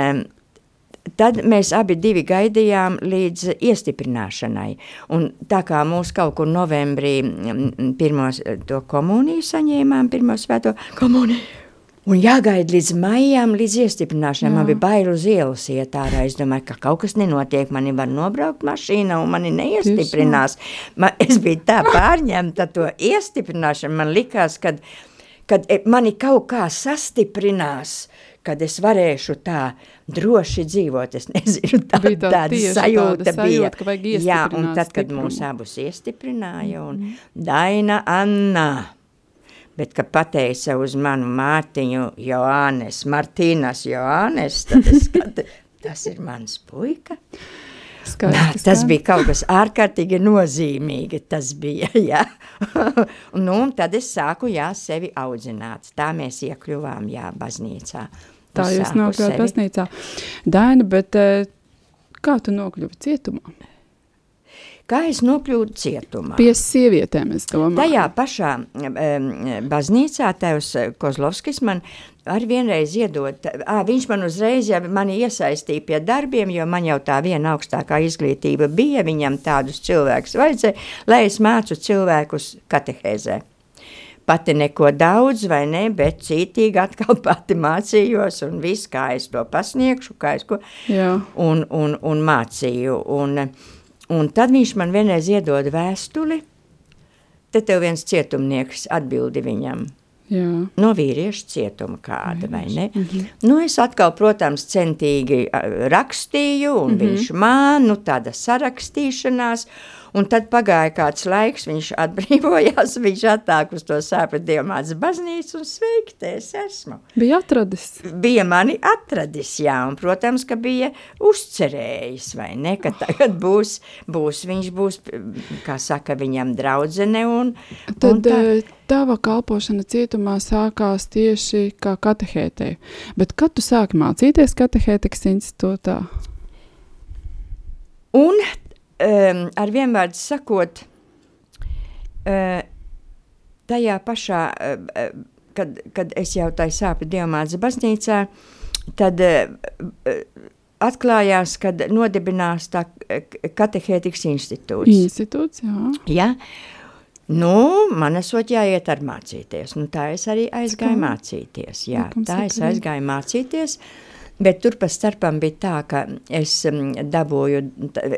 [1.19, 4.73] Tad mēs abi divi gaidījām līdz iestiprināšanai.
[5.15, 7.17] Un tā kā mūs kaut kur novembrī
[7.99, 11.43] pirmos to komuniju saņēmām, pirmo svēto komuniju,
[12.09, 14.53] Un jāgaida līdz maijam, līdz iestiprināšanai.
[14.55, 16.23] Man bija bail uz ielas iet ārā.
[16.25, 17.69] Es domāju, ka kaut kas nenotiek.
[17.75, 20.57] Mani var nobraukt mašīna un mani neiestiprinās.
[20.97, 23.99] Man, es biju tā pārņemta to iestiprināšanu.
[24.01, 24.81] Man likās, kad,
[25.49, 28.03] kad e, mani kaut kā sastiprinās,
[28.47, 29.63] kad es varēšu tā
[30.09, 31.17] droši dzīvot.
[31.19, 33.73] Es nezinu, tā, bija tā tāda sajūta tāda bija.
[33.73, 35.27] Sajūta, Jā, un tad, kad stiprumu.
[35.27, 37.19] mūs abus iestiprināja, un mm.
[37.49, 38.69] Daina Anna,
[39.79, 45.47] bet, ka pateica uz manu mātiņu Joānes, Martīnas Joānes, tad es skatu,
[45.85, 47.19] tas ir mans puika.
[48.09, 52.25] Skaisti, Nā, tas bija kaut kas ārkārtīgi nozīmīgi, tas bija, jā.
[53.37, 55.93] nu, un tad es sāku, jā, sevi audzināt.
[55.99, 58.09] Tā mēs iekļuvām, jā, baznīcā.
[58.57, 59.87] Tā jūs nokļuvāt baznīcā.
[60.49, 61.49] Daina, bet eh,
[62.25, 63.59] kā tu nokļuvi cietumā?
[64.89, 66.37] Kā es nokļūtu cietumā?
[66.39, 67.77] Pie sievietēm, es domāju.
[67.77, 69.27] Tajā pašā um,
[69.69, 70.71] baznīcā tevs
[71.03, 71.83] Kozlovskis man
[72.29, 76.97] arī vienreiz iedod, ā, viņš man uzreiz jau mani iesaistīja pie darbiem, jo man jau
[77.05, 83.41] tā viena augstākā izglītība bija, viņam tādus cilvēkus vajadzēja, lai es mācu cilvēkus katehēzē
[84.29, 89.45] pati neko daudz, vai ne, bet cītīgi atkal pati mācījos, un viss, kā es to
[89.49, 90.61] pasniegšu, kā es ko,
[90.93, 91.15] Jā.
[91.41, 93.47] un, un, un mācīju, un,
[94.09, 96.43] un tad viņš man vienreiz iedod vēstuli,
[97.53, 99.87] te tev viens cietumnieks atbildi viņam,
[100.29, 100.49] Jā.
[100.77, 102.91] no vīrieša cietuma kāda, vai ne?
[102.95, 103.27] Mm -hmm.
[103.43, 105.49] Nu, es atkal, protams, centīgi
[105.89, 107.01] rakstīju, un mm -hmm.
[107.01, 109.67] viņš man, nu, tāda sarakstīšanās,
[110.17, 115.67] Un tad pagāja kāds laiks, viņš atbrīvojās, viņš atnāk uz to sāpju dievmātes baznīcu un
[115.69, 117.01] sveiki, te es esmu.
[117.19, 117.89] Bija atradis.
[118.23, 120.91] Bija mani atradis, jā, un, protams, ka bija
[121.21, 125.01] uzcerējis, vai ne, ka tagad būs, būs viņš būs,
[125.67, 127.55] kā saka, viņam draudzene un,
[127.99, 128.39] Tad un tā.
[128.57, 132.73] eh, tava kalpošana cietumā sākās tieši kā katehētē.
[133.21, 136.01] Bet kad tu sāki mācīties katehētikas institūtā?
[138.17, 138.41] Un
[139.05, 140.85] um, ar vienvārdu sakot,
[142.27, 142.61] uh,
[143.69, 145.11] tajā pašā, uh,
[145.59, 148.23] kad, kad es jau tajā sāpju dievmātes baznīcā,
[148.99, 150.49] tad uh, uh,
[150.85, 154.91] atklājās, kad nodibinās tā uh, katehētikas institūts.
[154.95, 155.95] Institūts, jā.
[156.21, 156.33] Ja?
[157.29, 159.75] Nu, man esot jāiet ar mācīties.
[159.77, 161.03] Nu, tā es arī aizgāju Skam.
[161.05, 161.83] mācīties.
[161.91, 163.75] Jā, tā es aizgāju mācīties.
[164.39, 167.63] Bet tur pa starpam bija tā, ka es um, dabūju,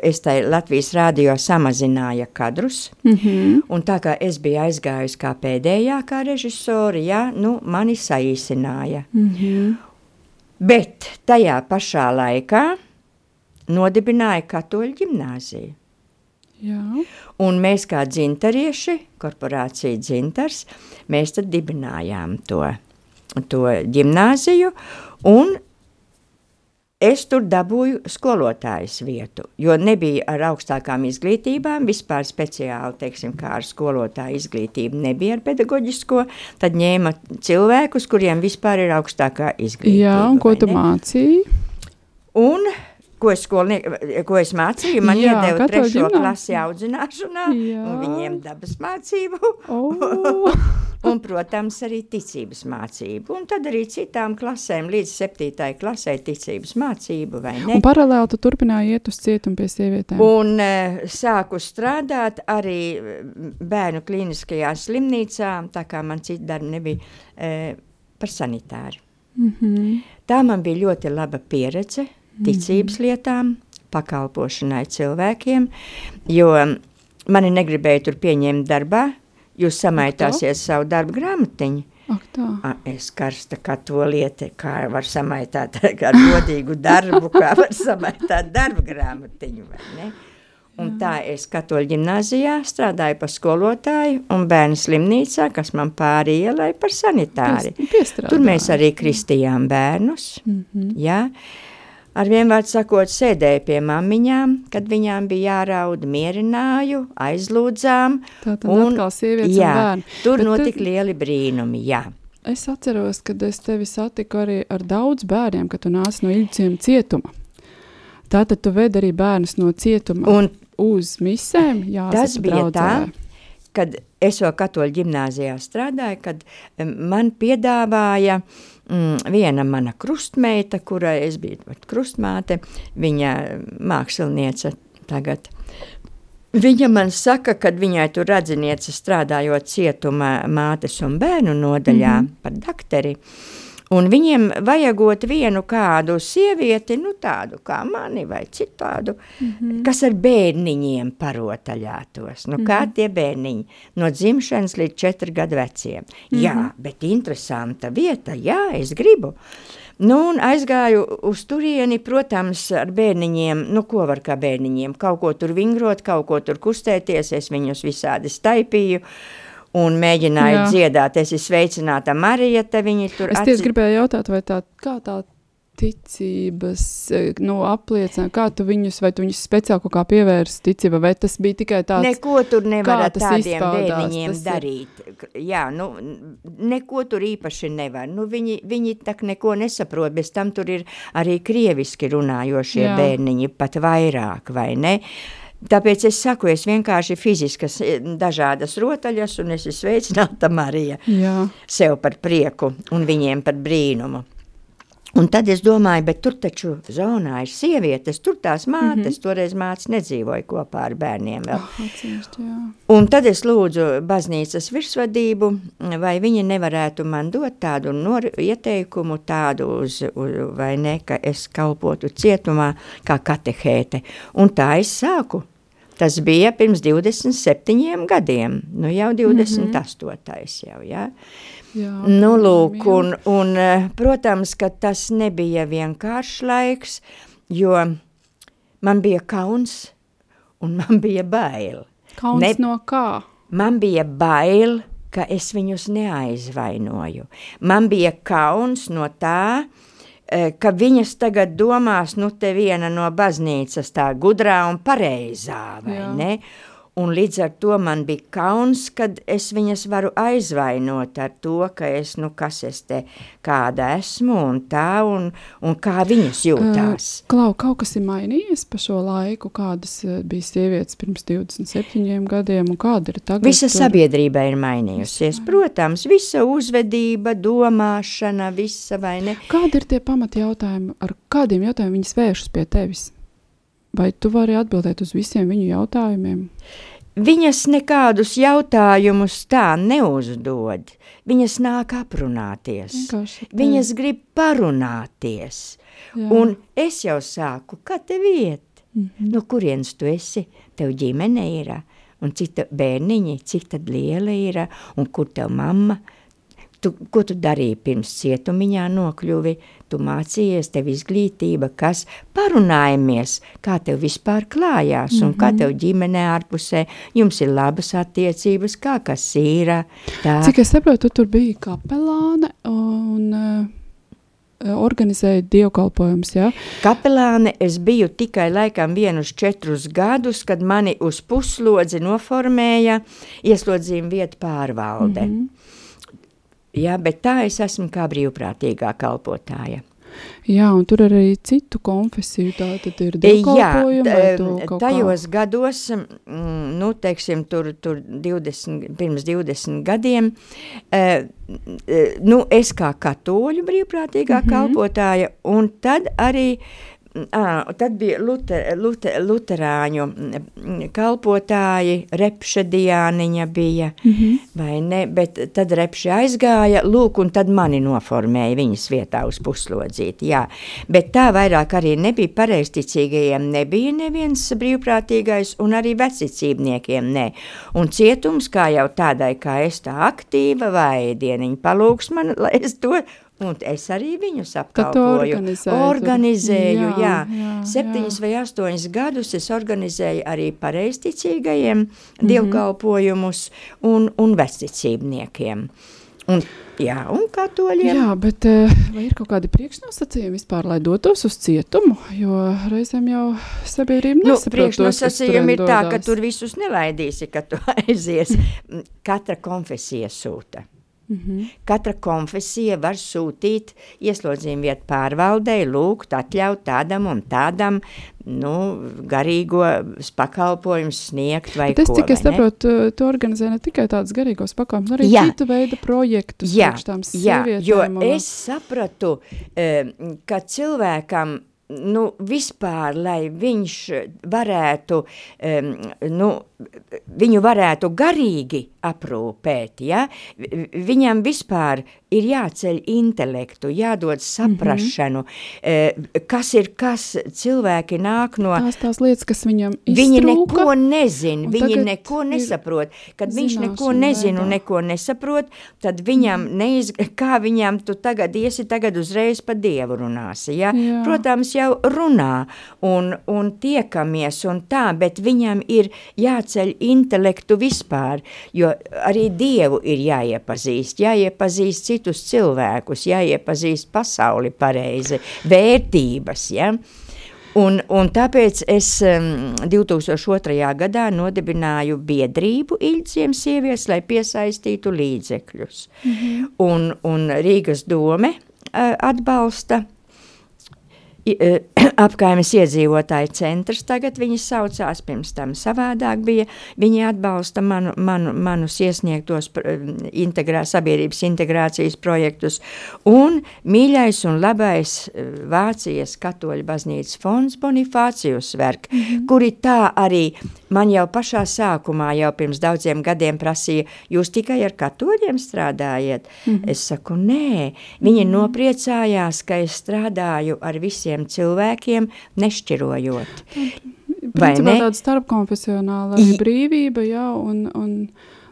[0.04, 3.60] es tai Latvijas rādio samazināja kadrus, Mm -hmm.
[3.68, 9.04] un tā kā es biju aizgājusi kā pēdējā kā režisori, jā, nu, mani saīsināja.
[9.12, 9.74] Mm -hmm.
[10.60, 12.76] Bet tajā pašā laikā
[13.68, 15.72] nodibināja katoļu ģimnāziju.
[16.60, 17.04] Jā.
[17.38, 20.66] Un mēs kā dzintarieši, korporācija dzintars,
[21.08, 22.60] mēs tad dibinājām to,
[23.48, 23.64] to
[23.96, 24.72] ģimnāziju,
[25.24, 25.56] un
[27.00, 33.66] es tur dabūju skolotājas vietu, jo nebija ar augstākām izglītībām, vispār speciāli, teiksim, kā ar
[33.66, 36.26] skolotāju izglītību nebija ar pedagoģisko,
[36.60, 40.04] tad ņēma cilvēkus, kuriem vispār ir augstākā izglītība.
[40.04, 40.76] Jā, un ko tu ne?
[40.76, 41.42] mācīji?
[42.40, 42.68] Un
[43.20, 43.80] ko es, skolnie,
[44.26, 46.20] ko es mācīju, man Jā, iedeva trešo ģimnāzija.
[46.20, 47.82] klasi audzināšanā, Jā.
[47.84, 50.54] un viņiem dabas mācību, Oh.
[51.10, 53.34] un, protams, arī ticības mācību.
[53.36, 57.42] Un tad arī citām klasēm, līdz septītai klasē ticības mācību?
[57.72, 60.20] Un paralēli tu turpināji iet uz cietumu pie sievietēm.
[60.20, 60.70] Un e,
[61.10, 62.80] sāku strādāt arī
[63.60, 67.76] bērnu klīniskajā slimnīcā, tā kā man cita darba nebija, e,
[68.20, 69.00] par sanitāri.
[69.36, 70.00] Mm -hmm.
[70.26, 72.06] Tā man bija ļoti laba pieredze
[72.46, 73.56] ticības lietām,
[73.90, 75.68] pakalpošanai cilvēkiem,
[76.30, 76.50] jo
[77.28, 79.10] mani negribēja tur pieņemt darbā,
[79.60, 81.86] jūs samaitāsies savu darbu grāmatiņu.
[82.90, 89.86] Es karsta katoliete, kā var samaitāt ar godīgu darbu, kā var samaitāt darba grāmatiņu, vai
[89.98, 90.10] ne?
[90.80, 96.70] Un tā es katoļu ģimnāzijā strādāju par skolotāju un bērnu slimnīcā, kas man pāri ielai
[96.72, 97.74] par sanitāri.
[98.30, 100.92] Tur mēs arī kristījām bērnus, Mm -hmm.
[100.96, 101.28] jā.
[102.14, 108.16] Ar vienvārdu sakot, sēdēju pie mammiņām, kad viņām bija jāraud, mierināju, aizlūdzām.
[108.42, 110.02] Tā tad atkal sievietes un jā, bērni.
[110.24, 112.02] tur Bet notika tad- lieli brīnumi, jā.
[112.50, 116.78] Es atceros, kad es tevi satiku arī ar daudz bērniem, kad tu nāc no Ilģiem
[116.80, 117.30] cietuma.
[118.30, 121.84] Tātad tu vedi arī bērnus no cietuma Un uz misēm.
[121.90, 123.12] Jā, Tas bija tā,
[123.72, 126.44] kad es vēl katoļu ģimnāzijā strādāju, kad
[126.84, 132.60] man piedāvāja mm, viena mana krustmeita, kurai es biju krustmāte,
[133.00, 133.34] viņa
[133.80, 134.74] māksliniece
[135.10, 135.50] tagad.
[136.50, 142.42] Viņa man saka, kad viņai tur radziniece strādājot cietuma mātes un bērnu nodaļā mm -hmm.
[142.42, 143.14] par dakteri,
[143.90, 149.82] un viņiem vajagot vienu kādu sievieti, nu tādu kā mani vai citādu, mm -hmm.
[149.84, 152.46] kas ar bērniņiem parotaļātos.
[152.46, 153.64] Nu, kā tie bērniņi?
[153.96, 156.04] No dzimšanas līdz četru gadu veciem.
[156.04, 156.42] Mm -hmm.
[156.42, 159.34] Jā, bet interesanta vieta, jā, es gribu.
[159.98, 165.32] Nu, un aizgāju uz turieni, protams, ar bērniņiem, nu, ko var kā bērniņiem, kaut ko
[165.32, 169.00] tur vingrot, kaut ko tur kustēties, es viņus visādi staipīju,
[169.78, 170.64] un mēģināju Jā.
[170.72, 174.96] Dziedāt, es esmu sveicināta Marija, te viņi tur Es tieši gribēju jautāt, vai tā, kā
[175.04, 175.20] tā
[175.80, 176.82] ticības
[177.16, 181.14] eh, nu, apliecina, kā tu viņus, vai tu viņus speciāli kaut kā pievērsi ticība, vai
[181.16, 185.02] tas bija tikai tāds Neko tur nevar ar tādiem bērniņiem ir- darīt.
[185.22, 185.88] K- Jā, nu,
[186.58, 188.08] neko tur īpaši nevar.
[188.12, 190.84] Nu, viņi, viņi tak neko nesaprot, bez tam tur ir
[191.16, 192.96] arī krieviski runājošie Jā.
[193.00, 194.98] bērniņi, pat vairāk, vai ne?
[195.68, 201.34] Tāpēc es saku, es vienkārši fiziskas eh, dažādas rotaļas, un es esmu sveicināta Marija Jā,
[201.68, 204.24] sev par prieku un viņiem par brīnumu.
[205.18, 209.22] Un tad es domāju, bet tur taču zonā ir sievietes, tur tās mātes, mm -hmm.
[209.22, 211.64] toreiz mātes nedzīvoja kopā ar bērniem vēl.
[211.84, 212.58] atsevišķi, jā.
[212.94, 215.50] Un tad es lūdzu baznīcas virsvadību,
[215.98, 221.48] vai viņi nevarētu man dot tādu nor, ieteikumu, tādu uz, uz, vai ne, ka es
[221.48, 224.02] kalpotu cietumā kā katehēte.
[224.34, 225.42] Un tā es sāku.
[225.98, 230.64] Tas bija pirms 27 gadiem, nu jau 28.
[230.64, 231.10] jau, jā.
[231.74, 237.00] Jā Nu, lūk, un, un, eh, protams, ka tas nebija vienkāršs laiks,
[237.48, 237.74] jo
[238.82, 239.92] man bija kauns,
[240.60, 241.84] un man bija bail.
[242.16, 243.22] Kauns Ne- no kā?
[243.50, 244.80] Man bija bail,
[245.10, 247.24] ka es viņus neaizvainoju.
[247.66, 249.64] Man bija kauns no tā,
[250.30, 255.96] eh, ka viņas tagad domās, nu te viena no baznīcas tā gudrā un pareizā, vai
[255.98, 256.12] Jā.
[256.14, 256.38] ne?
[256.98, 261.86] Un līdz ar to man bija kauns, kad es viņas varu aizvainot ar to, ka
[261.86, 263.04] es, nu kas es te
[263.46, 265.28] kāda esmu un tā, un,
[265.62, 267.06] un kā viņas jūtās.
[267.30, 272.80] Klau, kaut kas ir mainījies pa šo laiku, kādas bija sievietes pirms 27 gadiem, un
[272.80, 273.46] kāda ir tagad?
[273.46, 275.40] Visa sabiedrība ir mainījusies.
[275.46, 279.38] Protams, visa uzvedība, domāšana, visa vai ne.
[279.50, 283.08] Kādi ir tie pamati jautājumi, ar kādiem jautājumiem viņas vēršas pie tevis?
[283.96, 286.44] Vai tu vari atbildēt uz visiem viņu jautājumiem?
[287.20, 290.92] Viņas nekādus jautājumus tā neuzdod.
[291.28, 292.94] Viņas nāk aprunāties.
[292.94, 294.20] Vienkārši te- Viņas grib
[294.80, 295.76] parunāties.
[296.16, 296.28] Jā.
[296.32, 298.62] Un es jau sāku, kā tev iet?
[298.94, 299.30] Mhm.
[299.32, 300.46] No kurienes tu esi?
[300.76, 301.82] Tev ģimene ir,
[302.22, 305.98] un cik tev bērniņi, cik tad liela ir, un kur tev mamma?
[306.80, 309.52] Tu, ko tu darīji pirms cietumiņā nokļuvi?
[309.90, 316.86] Tu mācījies, tev izglītība, kas parunājamies, kā tev vispār klājās, un kā tev ģimenē ārpusē,
[317.18, 319.74] jums ir labas attiecības, kā kas ir.
[320.22, 320.38] Tā.
[320.46, 323.68] Cik es saprotu, tu tur biji kapelāne un uh,
[324.60, 326.50] organizēji dievkalpojumus, jā?
[326.84, 333.00] Kapelāne es biju tikai laikam vienus četrus gadus, kad mani uz puslodzi noformēja
[333.42, 335.26] ieslodzījuma vietu pārvalde.
[335.26, 335.78] Mm -hmm.
[336.76, 339.82] Jā, bet tā es esmu kā brīvprātīgā kalpotāja.
[340.50, 343.68] Jā, un tur arī citu konfesiju, tā tad ir Jā,
[344.40, 350.32] t- kaut tajos gados, mm, nu, teiksim, tur, tur 20, pirms 20 gadiem,
[350.90, 351.28] eh,
[351.86, 354.50] eh, nu, es kā katoļu brīvprātīgā mm -hmm.
[354.50, 356.58] kalpotāja, un tad arī,
[357.14, 364.38] ā, tad bija Luther, Luther, luterāņu mm, kalpotāji, Repše Diāniņa bija, mm -hmm.
[364.54, 370.28] vai ne, bet tad Repše aizgāja, lūk, un tad mani noformēja viņas vietā uz puslodzīti,
[370.30, 370.46] jā,
[370.88, 377.32] bet tā vairāk arī nebija pareizticīgajiem, nebija neviens brīvprātīgais, un arī vecicībniekiem ne,
[377.74, 382.74] un cietums, kā jau tādai, kā es tā aktīva, vai dieniņa palūks man, lai es
[382.74, 383.02] to,
[383.40, 385.38] Un es arī viņus apkalpoju.
[385.72, 387.00] Organizēju, jā.
[387.00, 387.52] Jā, jā.
[387.70, 391.86] Septiņus vai astoņus gadus es organizēju arī pareizticīgajiem mm.
[391.86, 392.28] -hmm.
[392.28, 393.46] dievkalpojumus
[393.80, 395.70] un, un vecticībniekiem.
[396.30, 396.42] Un,
[396.78, 397.96] jā, un katoļiem.
[397.96, 401.96] Jā, bet eh, vai ir kaut kādi priekšnosacījumi vispār, lai dotos uz cietumu?
[402.14, 403.24] Jo reizēm jau
[403.64, 408.36] sabiedrība Nu, nesaprot priekšnosacījumi ir turien tā, ka tur visus nelaidīsi, ka tu aizies.
[409.02, 410.66] Katra konfesija sūta.
[411.10, 411.42] Mhm.
[411.66, 417.80] Katra konfesija var sūtīt ieslodzījumu vietu pārvaldei, lūgt, atļaut tādam un tādam
[418.30, 418.52] nu,
[419.10, 419.64] garīgo
[420.14, 421.96] pakalpojumu sniegt es, ko.
[421.98, 425.24] cik es saprotu, tu- organizē ne tikai tādus garīgos pakalpojumus, arī Jā.
[425.32, 426.70] citu veidu projektus Jā,
[427.24, 429.16] jā, jo un- es sapratu,
[430.26, 433.74] ka cilvēkam nu, vispār, lai viņš
[434.26, 435.04] varētu,
[435.38, 435.74] em,
[436.10, 436.30] nu,
[437.20, 440.06] viņu varētu garīgi aprūpēt, ja?
[440.38, 445.24] vi- viņam vispār ir jāceļ intelektu, jādod saprašanu,
[445.62, 445.92] eh,
[446.26, 450.56] kas ir kas, cilvēki nāk no Tās tās lietas, kas viņam Viņi iztrūka.
[450.58, 452.88] neko nezina, un viņi neko nesaprot.
[453.16, 455.46] Kad viņš neko nezina un neko nesaprot,
[455.80, 460.56] tad viņam neiz, kā viņam tu tagad iesi, tagad uzreiz pa Dievu runāsi.
[460.56, 460.72] Ja?
[460.72, 461.04] Jā.
[461.04, 462.46] Protams, jau runā
[462.82, 468.72] un, un tiekamies un tā, bet viņam ir jāceļ intelektu vispār, jo
[469.06, 476.72] arī Dievu ir jāiepazīst, jāiepazīst citus cilvēkus, jāiepazīst pasauli pareizi, vērtības, ja?
[477.58, 480.54] Un, un tāpēc es um, 2002.
[480.78, 485.88] gadā nodibināju biedrību Ilģiem sievietes, lai piesaistītu līdzekļus.
[486.04, 486.46] Mm -hmm.
[486.58, 489.82] un, un Rīgas dome uh, atbalsta
[491.26, 491.60] eh,
[492.04, 496.46] apkaimes iedzīvotāju centrs, tagad viņi saucās, pirms tam savādāk bija,
[496.80, 499.78] viņi atbalsta manu, manu, manus iesniegtos pr-
[500.10, 502.60] integrā, sabiedrības integrācijas projektus,
[503.08, 509.26] un mīļais un labais eh, Vācijas katoļu baznīcas fonds Bonifācijus verk, mm -hmm.
[509.28, 510.24] kuri tā arī
[510.68, 516.28] man jau pašā sākumā, jau pirms daudziem gadiem prasīja, jūs tikai ar katoļiem strādājat?
[516.46, 516.70] Mm -hmm.
[516.70, 518.32] Es saku, nē, viņi mm -hmm.
[518.32, 521.69] nopriecājās, ka es strādāju ar visiem cilvēkiem,
[522.40, 523.44] nešķirojot.
[524.30, 524.78] Vai Principā ne?
[524.84, 527.92] tāda starpkonfesionāla brīvība, jā, un, un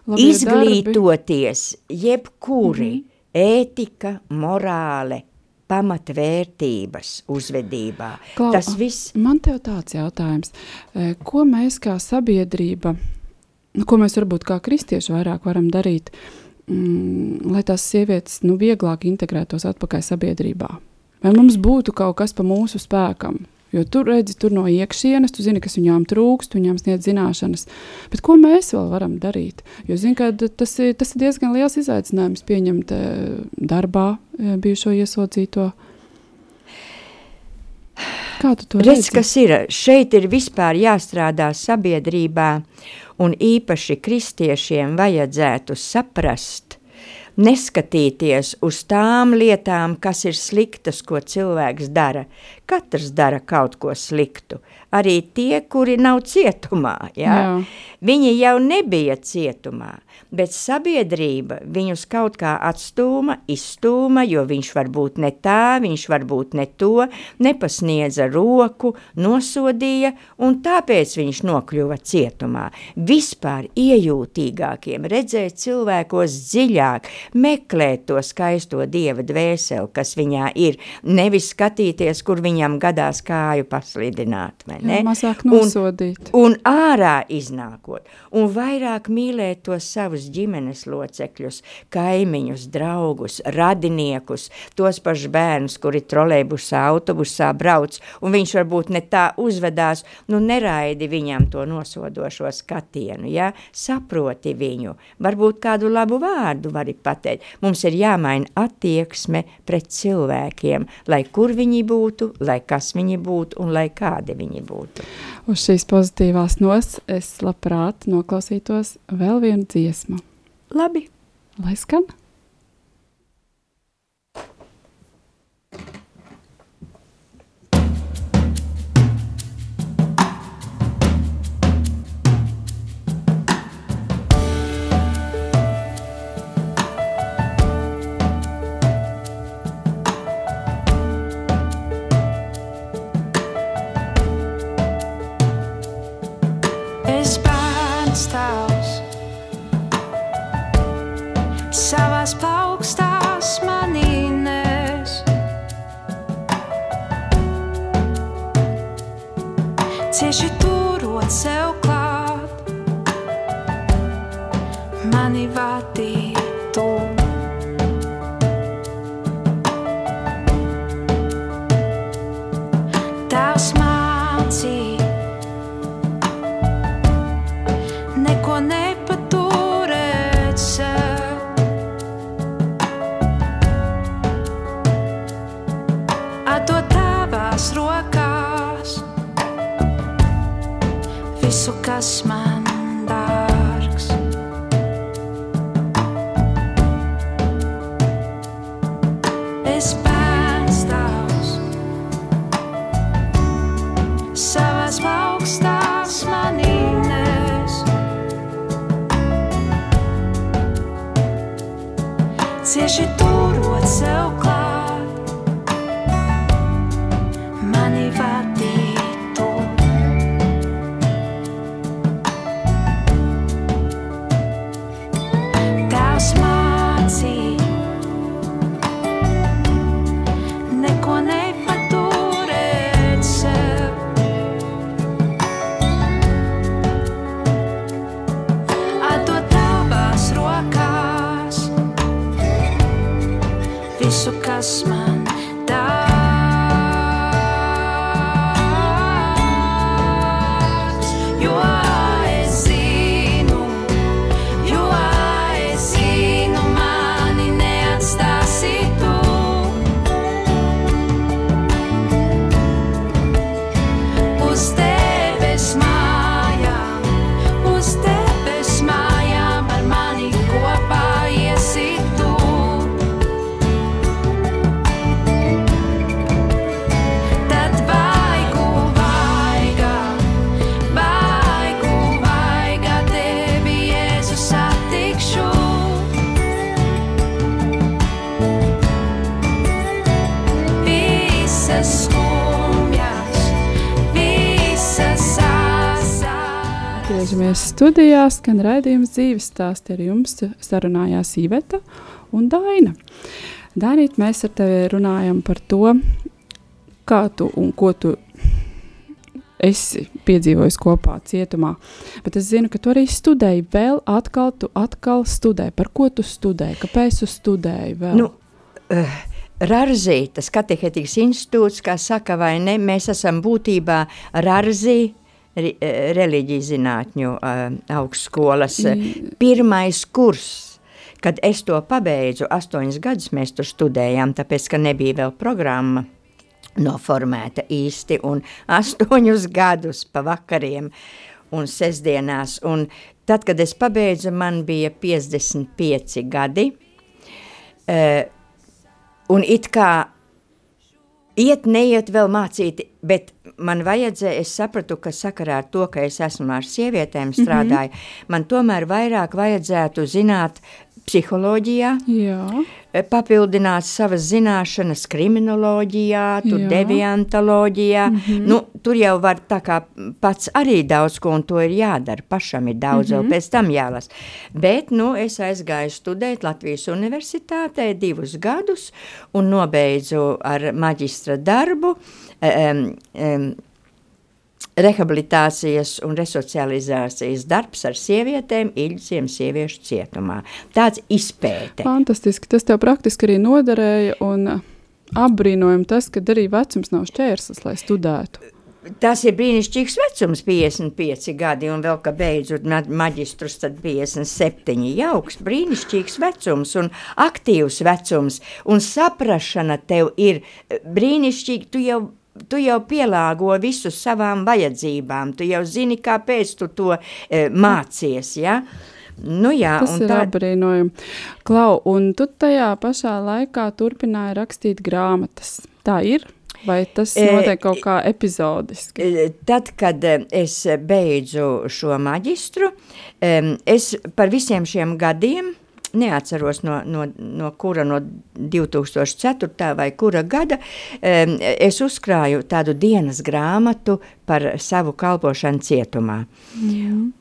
[0.09, 0.79] labie darbi.
[0.83, 3.61] Izglītoties, jebkuri, mm -hmm.
[3.61, 5.23] ētika, morāle,
[5.69, 8.11] pamatvērtības uzvedībā.
[8.37, 10.53] Klau, Tas viss Man te tāds jautājums,
[10.95, 12.95] e, ko mēs kā sabiedrība,
[13.87, 16.11] ko mēs varbūt kā kristieši vairāk varam darīt,
[16.67, 20.79] mm, lai tās sievietes nu, vieglāk integrētos atpakaļ sabiedrībā?
[21.25, 23.43] Vai mums būtu kaut kas pa mūsu spēkam?
[23.73, 27.67] Jo tur redzi, tur no iekšienes, tu zini, kas viņām trūkst, viņām sniedz zināšanas.
[28.09, 29.61] Bet ko mēs vēl varam darīt?
[29.91, 33.03] Jo zinu, ka tas ir, tas ir diezgan liels izaicinājums pieņemt e,
[33.61, 35.69] darbā e, bijušo ieslodzīto.
[38.39, 39.13] Kā tu to Redz, redzi?
[39.19, 39.55] kas ir?
[39.69, 42.51] Šeit ir vispār jāstrādā sabiedrībā,
[43.21, 46.78] un īpaši kristiešiem vajadzētu saprast,
[47.39, 52.27] neskatīties uz tām lietām, kas ir sliktas, ko cilvēks dara.
[52.67, 54.59] Katrs dara kaut ko sliktu.
[54.89, 56.97] Arī tie, kuri nav cietumā.
[57.13, 57.35] Ja?
[57.37, 57.49] Jā.
[57.99, 59.99] Viņi jau nebija cietumā,
[60.31, 66.25] bet sabiedrība viņus kaut kā atstūma, izstūma, jo viņš var būt ne tā, viņš var
[66.31, 67.09] būt ne to,
[67.43, 72.69] nepasniedza roku, nosodīja, un tāpēc viņš nokļuva cietumā.
[72.95, 82.23] Vispār iejūtīgākiem, redzēt cilvēkos dziļāk, meklēt to skaisto dieva dvēseli, kas viņā ir, nevis skatīties,
[82.23, 84.65] kur viņam gadās kāju paslidināt.
[84.71, 84.99] vai ne?
[85.01, 86.31] Jā, mazāk Un- nosodīt.
[86.33, 91.63] un ārā iznākot, un vairāk mīlēt tos savus ģimenes locekļus,
[91.95, 94.49] kaimiņus, draugus, radiniekus,
[94.79, 101.09] tos pašus bērnus, kuri trolejbusā, autobusā brauc, un viņš varbūt ne tā uzvedās, nu neraidi
[101.09, 103.53] viņam to nosodošo skatienu, ja?
[103.73, 107.45] saproti viņu, varbūt kādu labu vārdu vari pateikt.
[107.63, 113.73] Mums ir jāmaina attieksme pret cilvēkiem, lai kur viņi būtu, lai kas viņi būtu un
[113.75, 115.05] lai kādi viņi būtu.
[115.49, 120.21] Uz šīs pozitīvās nos es labprāt noklausītos vēl vienu dziesmu.
[120.77, 121.09] Labi.
[121.65, 122.07] Lai skan!
[212.69, 214.58] Cieši turot sev klāt,
[244.59, 244.98] visu, kas
[297.29, 301.83] Atgriežamies studijā, skan raidījums dzīves stāsti ar jums sarunājās Iveta
[302.33, 302.95] un Daina.
[303.77, 305.93] Dārīt, mēs ar tevi runājam par to,
[307.05, 308.15] kā tu un ko tu
[309.61, 311.75] esi piedzīvojis kopā cietumā.
[312.25, 315.77] Bet es zinu, ka tu arī studēji vēl atkal, tu atkal studēji.
[315.77, 316.81] Par ko tu studēji?
[316.81, 318.23] Kāpēc tu studēji vēl?
[318.23, 318.33] Nu,
[318.89, 319.21] uh,
[319.59, 324.39] Rarzī, tas katehētikas institūts, kā saka, vai ne, mēs esam būtībā eh,
[325.59, 327.63] reliģijas zinātņu uh,
[327.99, 328.81] augstskolas
[329.41, 330.49] pirmais kurs.
[331.19, 336.05] Kad es to pabeidzu, astoņus gadus mēs tur studējām, tāpēc, ka nebija vēl programma
[336.79, 338.45] noformēta īsti, un
[338.79, 340.93] astoņus gadus pa vakariem
[341.55, 342.87] un sestdienās, un
[343.27, 348.23] tad, kad es pabeidzu, man bija 55 gadi, uh,
[349.35, 349.91] un it kā
[351.39, 356.21] iet, neiet vēl mācīt, bet man vajadzēja, es sapratu, ka sakarā ar to, ka es
[356.25, 358.29] esmu ar sievietēm strādāju, mm -hmm.
[358.29, 360.61] man tomēr vairāk vajadzētu zināt
[361.09, 362.43] psiholoģijā, Jā,
[362.93, 366.69] e, papildināt savas zināšanas kriminoloģijā, tur Jā.
[366.73, 368.07] deviantoloģijā.
[368.11, 368.47] Mm -hmm.
[368.51, 369.81] nu, tur jau var tā kā
[370.21, 372.23] pats arī daudz ko, un to ir jādara.
[372.29, 373.29] Pašam ir daudz, mm -hmm.
[373.29, 374.09] vēl pēc tam jālas.
[374.53, 378.93] Bet, nu, es aizgāju studēt Latvijas universitātē divus gadus
[379.33, 381.97] un nobeidzu ar maģistra darbu.
[382.39, 383.55] Um,
[384.79, 390.43] rehabilitācijas un resocializācijas darbs ar sievietēm, ilgiem sieviešu cietumā.
[390.77, 391.83] Tāds izpēte.
[391.87, 392.51] fantastiski.
[392.51, 394.19] Tas tev praktiski arī noderēja.
[394.25, 394.61] Un
[395.19, 398.55] apbrīnojami tas, ka arī vecums nav šķērslis, lai studētu.
[399.03, 404.87] Tas ir brīnišķīgs vecums, 55 gadi, un vēl, ka beidzot ma- maģistrus, tad 57.
[404.97, 406.89] Jauks, brīnišķīgs vecums un
[407.21, 411.69] aktīvs vecums, un saprašana tev ir eh, brīnišķīga.
[411.75, 412.01] Tu jau,
[412.49, 418.35] tu jau pielāgo visu savām vajadzībām, tu jau zini, kāpēc tu to e, mācies.
[418.41, 418.61] Ja?
[419.19, 421.07] Nu, jā, Tas un ir apbrīnojami.
[421.49, 425.59] Klau, un tu tajā pašā laikā turpināji rakstīt grāmatas.
[425.87, 426.27] Tā ir?
[426.67, 429.03] Vai tas E, notiek kaut kā epizodiski?
[429.03, 432.73] E, Tad, kad es beidzu šo maģistru,
[433.21, 435.55] es par visiem šiem gadiem
[435.93, 438.01] neatceros no, no, no kura no
[438.35, 439.75] 2004.
[439.77, 440.59] vai kura gada,
[441.01, 446.19] es uzkrāju tādu dienas grāmatu par savu kalpošanu cietumā.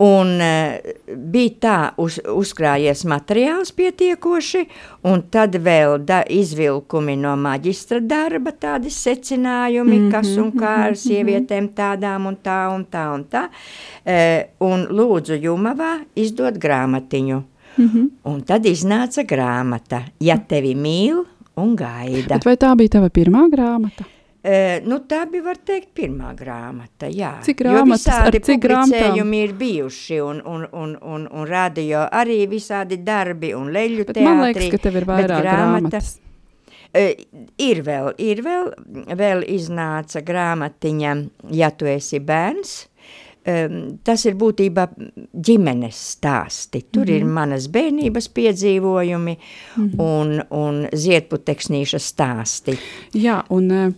[0.04, 4.64] Un uh, bija tā uz, uzkrājies materiāls pietiekoši,
[5.08, 10.76] un tad vēl da, izvilkumi no maģistra darba, tādi secinājumi, mm -hmm, kas un kā
[10.90, 13.48] ar sievietēm tādām un tā un tā un tā.
[14.04, 17.44] Uh, un lūdzu Jumavā izdot grāmatiņu.
[17.78, 18.10] Mm -hmm.
[18.24, 21.26] Un tad iznāca grāmata, ja tevi mīl
[21.56, 22.36] un gaida.
[22.36, 24.06] Bet vai tā bija tava pirmā grāmata?
[24.48, 27.10] E, nu, tā bija, var teikt, pirmā grāmata.
[27.12, 27.34] Jā.
[27.44, 29.34] Cik grāmatas, ar cik grāmatām?
[29.34, 34.24] ir bijuši, un, un, un, un, un radio arī visādi darbi, un leļu Bet teātri.
[34.24, 36.14] man liekas, ka tev ir bet vairāk grāmatas.
[36.96, 37.04] E,
[37.60, 38.72] ir vēl, ir vēl,
[39.20, 41.16] vēl iznāca grāmatiņa,
[41.52, 42.78] ja tu esi bērns.
[44.04, 44.88] Tas ir būtībā
[45.32, 46.82] ģimenes stāsti.
[46.92, 47.16] Tur mm -hmm.
[47.16, 50.02] ir manas bērnības piedzīvojumi mm -hmm.
[50.04, 52.78] un, un ziedputekšnīša stāsti.
[53.14, 53.94] Jā, un eh,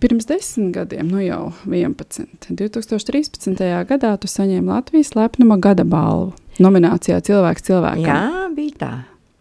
[0.00, 3.84] pirms desmit gadiem, nu jau 11, 2013.
[3.84, 8.04] gadā tu saņēmi Latvijas lepnuma gada balvu nominācijā Cilvēks cilvēkam.
[8.04, 8.92] Jā, bija tā.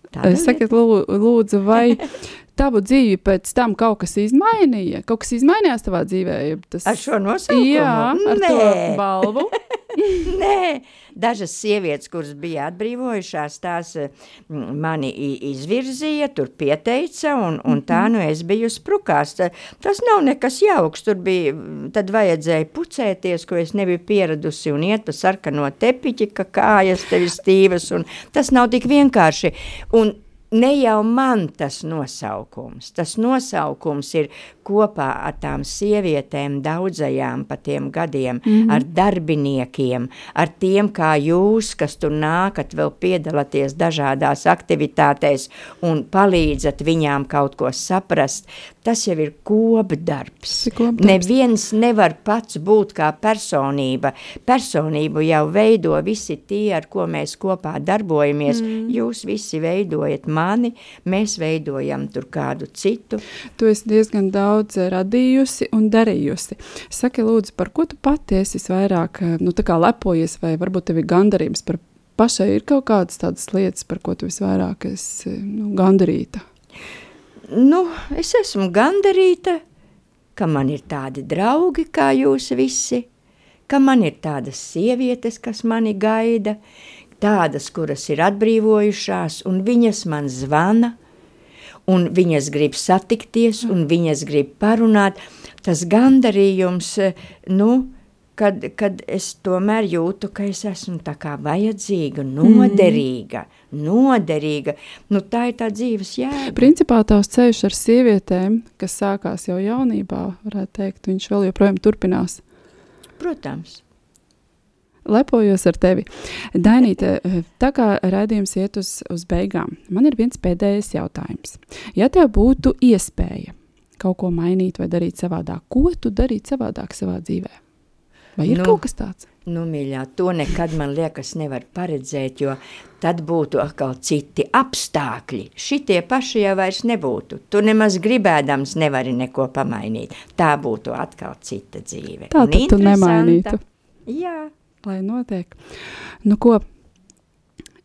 [0.09, 1.97] Tāda Sakiet, lū- lūdzu, vai
[2.59, 5.01] tavu dzīvi pēc tam kaut kas izmainīja?
[5.07, 6.39] Kaut kas izmainījās tavā dzīvē?
[6.69, 6.85] Tas...
[6.91, 7.67] Ar šo nosaukumu?
[7.71, 8.49] Jā, ar Nē.
[8.51, 9.47] to balvu.
[10.39, 10.81] Nē,
[11.19, 15.09] dažas sievietes, kuras bija atbrīvojušās, tās mm, mani
[15.49, 19.33] izvirzīja, tur pieteica, un, un tā nu es biju sprukās.
[19.39, 19.49] Ta-
[19.83, 21.55] Tas nav nekas jauks, tur bija,
[21.95, 27.25] tad vajadzēja pucēties, ko es nebiju pieradusi, un iet pa sarkano tepiķi, ka kājas tev
[27.27, 28.05] ir stīvas, un
[28.35, 29.51] tas nav tik vienkārši.
[29.99, 30.13] Un
[30.51, 34.29] ne jau man tas nosaukums, tas nosaukums ir
[34.69, 38.71] kopā ar tām sievietēm, daudzajām pa tiem gadiem, mm -hmm.
[38.73, 45.49] ar darbiniekiem, ar tiem kā jūs, kas tur nākat, vēl piedalāties dažādās aktivitātēs
[45.81, 48.47] un palīdzat viņām kaut ko saprast.
[48.83, 50.69] Tas jau ir kopdarbs.
[50.75, 51.05] kopdarbs.
[51.05, 54.13] Neviens nevar pats būt kā personība.
[54.45, 58.61] Personību jau veido visi tie, ar ko mēs kopā darbojamies.
[58.61, 58.87] Mm.
[58.89, 60.38] Jūs visi veidojat mani,
[61.09, 63.19] mēs veidojam tur kādu citu.
[63.57, 66.59] Tu esi diezgan daudz radījusi un darījusi.
[66.89, 71.09] Saki, lūdzu, par ko tu pati esi vairāk eh, nu, lepojies, vai varbūt tev ir
[71.09, 71.79] gandarījums par
[72.19, 72.51] pašai?
[72.57, 76.43] Ir kaut kādas tādas lietas, par ko tu visvairāk esi nu, gandarīta.
[77.49, 79.59] Nu, es esmu gandarīta,
[80.37, 83.01] ka man ir tādi draugi kā jūs visi,
[83.69, 86.55] ka man ir tādas sievietes, kas mani gaida,
[87.23, 90.95] tādas, kuras ir atbrīvojušās, un viņas man zvana,
[91.89, 95.21] un viņas grib satikties, un viņas grib parunāt.
[95.65, 97.17] Tas gandarījums, eh,
[97.51, 97.89] nu,
[98.39, 103.81] kad, kad es tomēr jūtu, ka es esmu tā kā vajadzīga, noderīga, mm.
[103.87, 104.77] noderīga.
[105.11, 106.53] Nu, tā ir tā dzīves jēga.
[106.57, 112.39] Principā tavs ceļš ar sievietēm, kas sākās jau jaunībā, varētu teikt, viņš vēl joprojām turpinās.
[113.19, 113.81] Protams.
[115.09, 116.05] Lepojos ar tevi.
[116.53, 117.15] Dainīte,
[117.61, 121.57] tā kā raidījums iet uz, uz beigām, man ir viens pēdējais jautājums.
[121.97, 123.55] Ja tev būtu iespēja
[123.99, 127.51] kaut ko mainīt vai darīt savādāk, ko tu darītu savādāk savā dzīvē?
[128.39, 128.63] Vai ir Nu.
[128.63, 129.25] kaut kas tāds?
[129.49, 132.53] Nu, mīļā, to nekad man liekas nevar paredzēt, jo
[133.01, 135.49] tad būtu atkal citi apstākļi.
[135.55, 137.39] Šitie paši jau vairs nebūtu.
[137.49, 140.13] Tu nemaz gribēdams nevari neko pamainīt.
[140.37, 142.29] Tā būtu atkal cita dzīve.
[142.29, 143.59] Tā tu nemainītu.
[144.07, 144.49] Jā.
[144.85, 145.55] Lai notiek.
[146.23, 146.59] Nu, ko?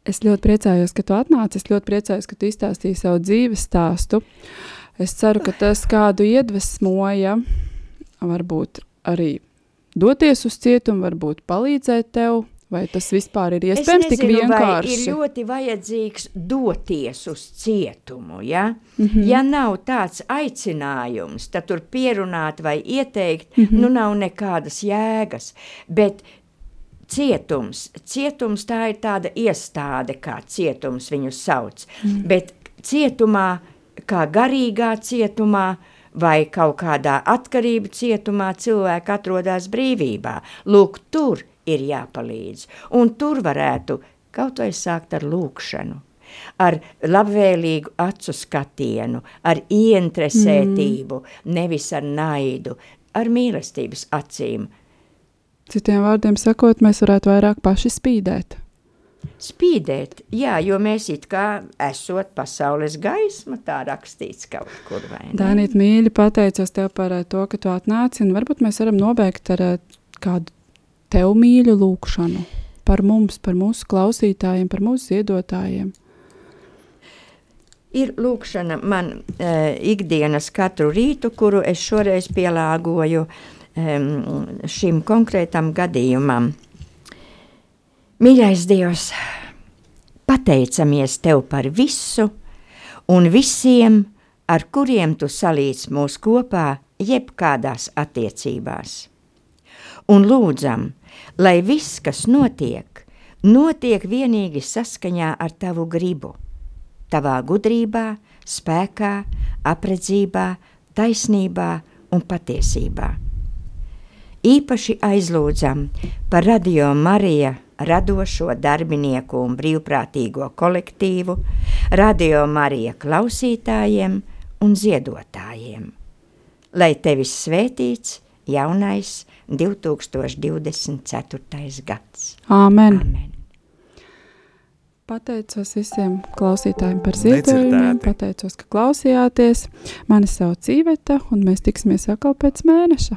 [0.04, 1.58] Es ļoti priecājos, ka tu atnāci.
[1.58, 4.20] Es ļoti priecājos, ka tu izstāstīji savu dzīves stāstu.
[5.00, 7.38] Es ceru, ka tas kādu iedvesmoja,
[8.22, 9.38] varbūt arī
[9.96, 14.92] doties uz cietumu, varbūt palīdzēt tev, vai tas vispār ir iespējams es nezinu, vienkārši.
[14.94, 18.74] ir ļoti vajadzīgs doties uz cietumu, ja?
[18.98, 19.26] Mm -hmm.
[19.30, 23.80] Ja nav tāds aicinājums, tad tur pierunāt vai ieteikt, mm -hmm.
[23.80, 25.54] nu nav nekādas jēgas,
[25.88, 26.22] bet
[27.08, 32.22] cietums, cietums tā ir tāda iestāde, kā cietums viņu sauc, mm.
[32.30, 33.48] bet cietumā,
[34.06, 35.74] kā garīgā cietumā,
[36.14, 40.36] vai kaut kādā atkarību cietumā cilvēki atrodas brīvībā.
[40.70, 42.66] Lūk, tur ir jāpalīdz.
[42.98, 43.98] Un tur varētu
[44.34, 45.96] kaut vai sākt ar lūkšanu,
[46.62, 51.52] ar labvēlīgu acu skatienu, ar ieinteresētību, mm.
[51.58, 52.78] nevis ar naidu,
[53.14, 54.68] ar mīlestības acīm.
[55.72, 58.58] Citiem vārdiem sakot, mēs varētu vairāk paši spīdēt.
[59.40, 65.04] Spīdēt, jā, jo mēs it kā esot pasaules gaisma, tā rakstīts kaut kur?
[65.36, 69.50] Dānīt, mīļi, pateicos tev par eh, to, ka tu atnāci, un varbūt mēs varam nobeigt
[69.56, 70.52] ar eh, kādu
[71.12, 72.44] tev mīļu lūkšanu
[72.84, 75.92] par mums, par mūsu klausītājiem, par mūsu ziedotājiem.
[77.94, 79.50] Ir lūkšana man e,
[79.94, 83.28] ikdienas katru rītu, kuru es šoreiz pielāgoju e,
[83.74, 86.52] šim konkrētam gadījumam.
[88.22, 89.08] Mīļais Dievs,
[90.26, 92.28] pateicamies Tev par visu
[93.10, 94.04] un visiem,
[94.46, 99.08] ar kuriem Tu salīdz mūs kopā jebkādās attiecībās.
[100.08, 100.92] Un lūdzam,
[101.38, 103.04] lai viss, kas notiek,
[103.42, 106.36] notiek vienīgi saskaņā ar Tavu gribu
[107.14, 108.06] tavā gudrībā,
[108.44, 109.14] spēkā,
[109.70, 110.48] apredzībā,
[110.98, 111.70] taisnībā
[112.14, 113.23] un patiesībā.
[114.44, 115.86] Īpaši aizlūdzam
[116.28, 121.36] par Radio Marija radošo darbinieku un brīvprātīgo kolektīvu,
[121.96, 124.22] Radio Marija klausītājiem
[124.64, 125.92] un ziedotājiem.
[126.76, 128.20] Lai tevis svētīts
[128.50, 131.40] jaunais 2024.
[131.86, 132.36] gads.
[132.48, 133.00] Āmen!
[133.00, 133.30] Amen.
[135.04, 139.68] Pateicos visiem klausītājiem par ziedojumiem, pateicos, ka klausījāties.
[140.08, 143.16] Mani sauc Iveta, un mēs tiksimies atkal pēc mēneša.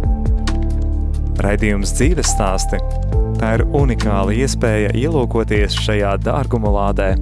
[1.39, 2.81] Raidījums dzīves stāsti.
[3.39, 7.13] Tā ir unikāla iespēja ielūkoties šajā dārguma lādē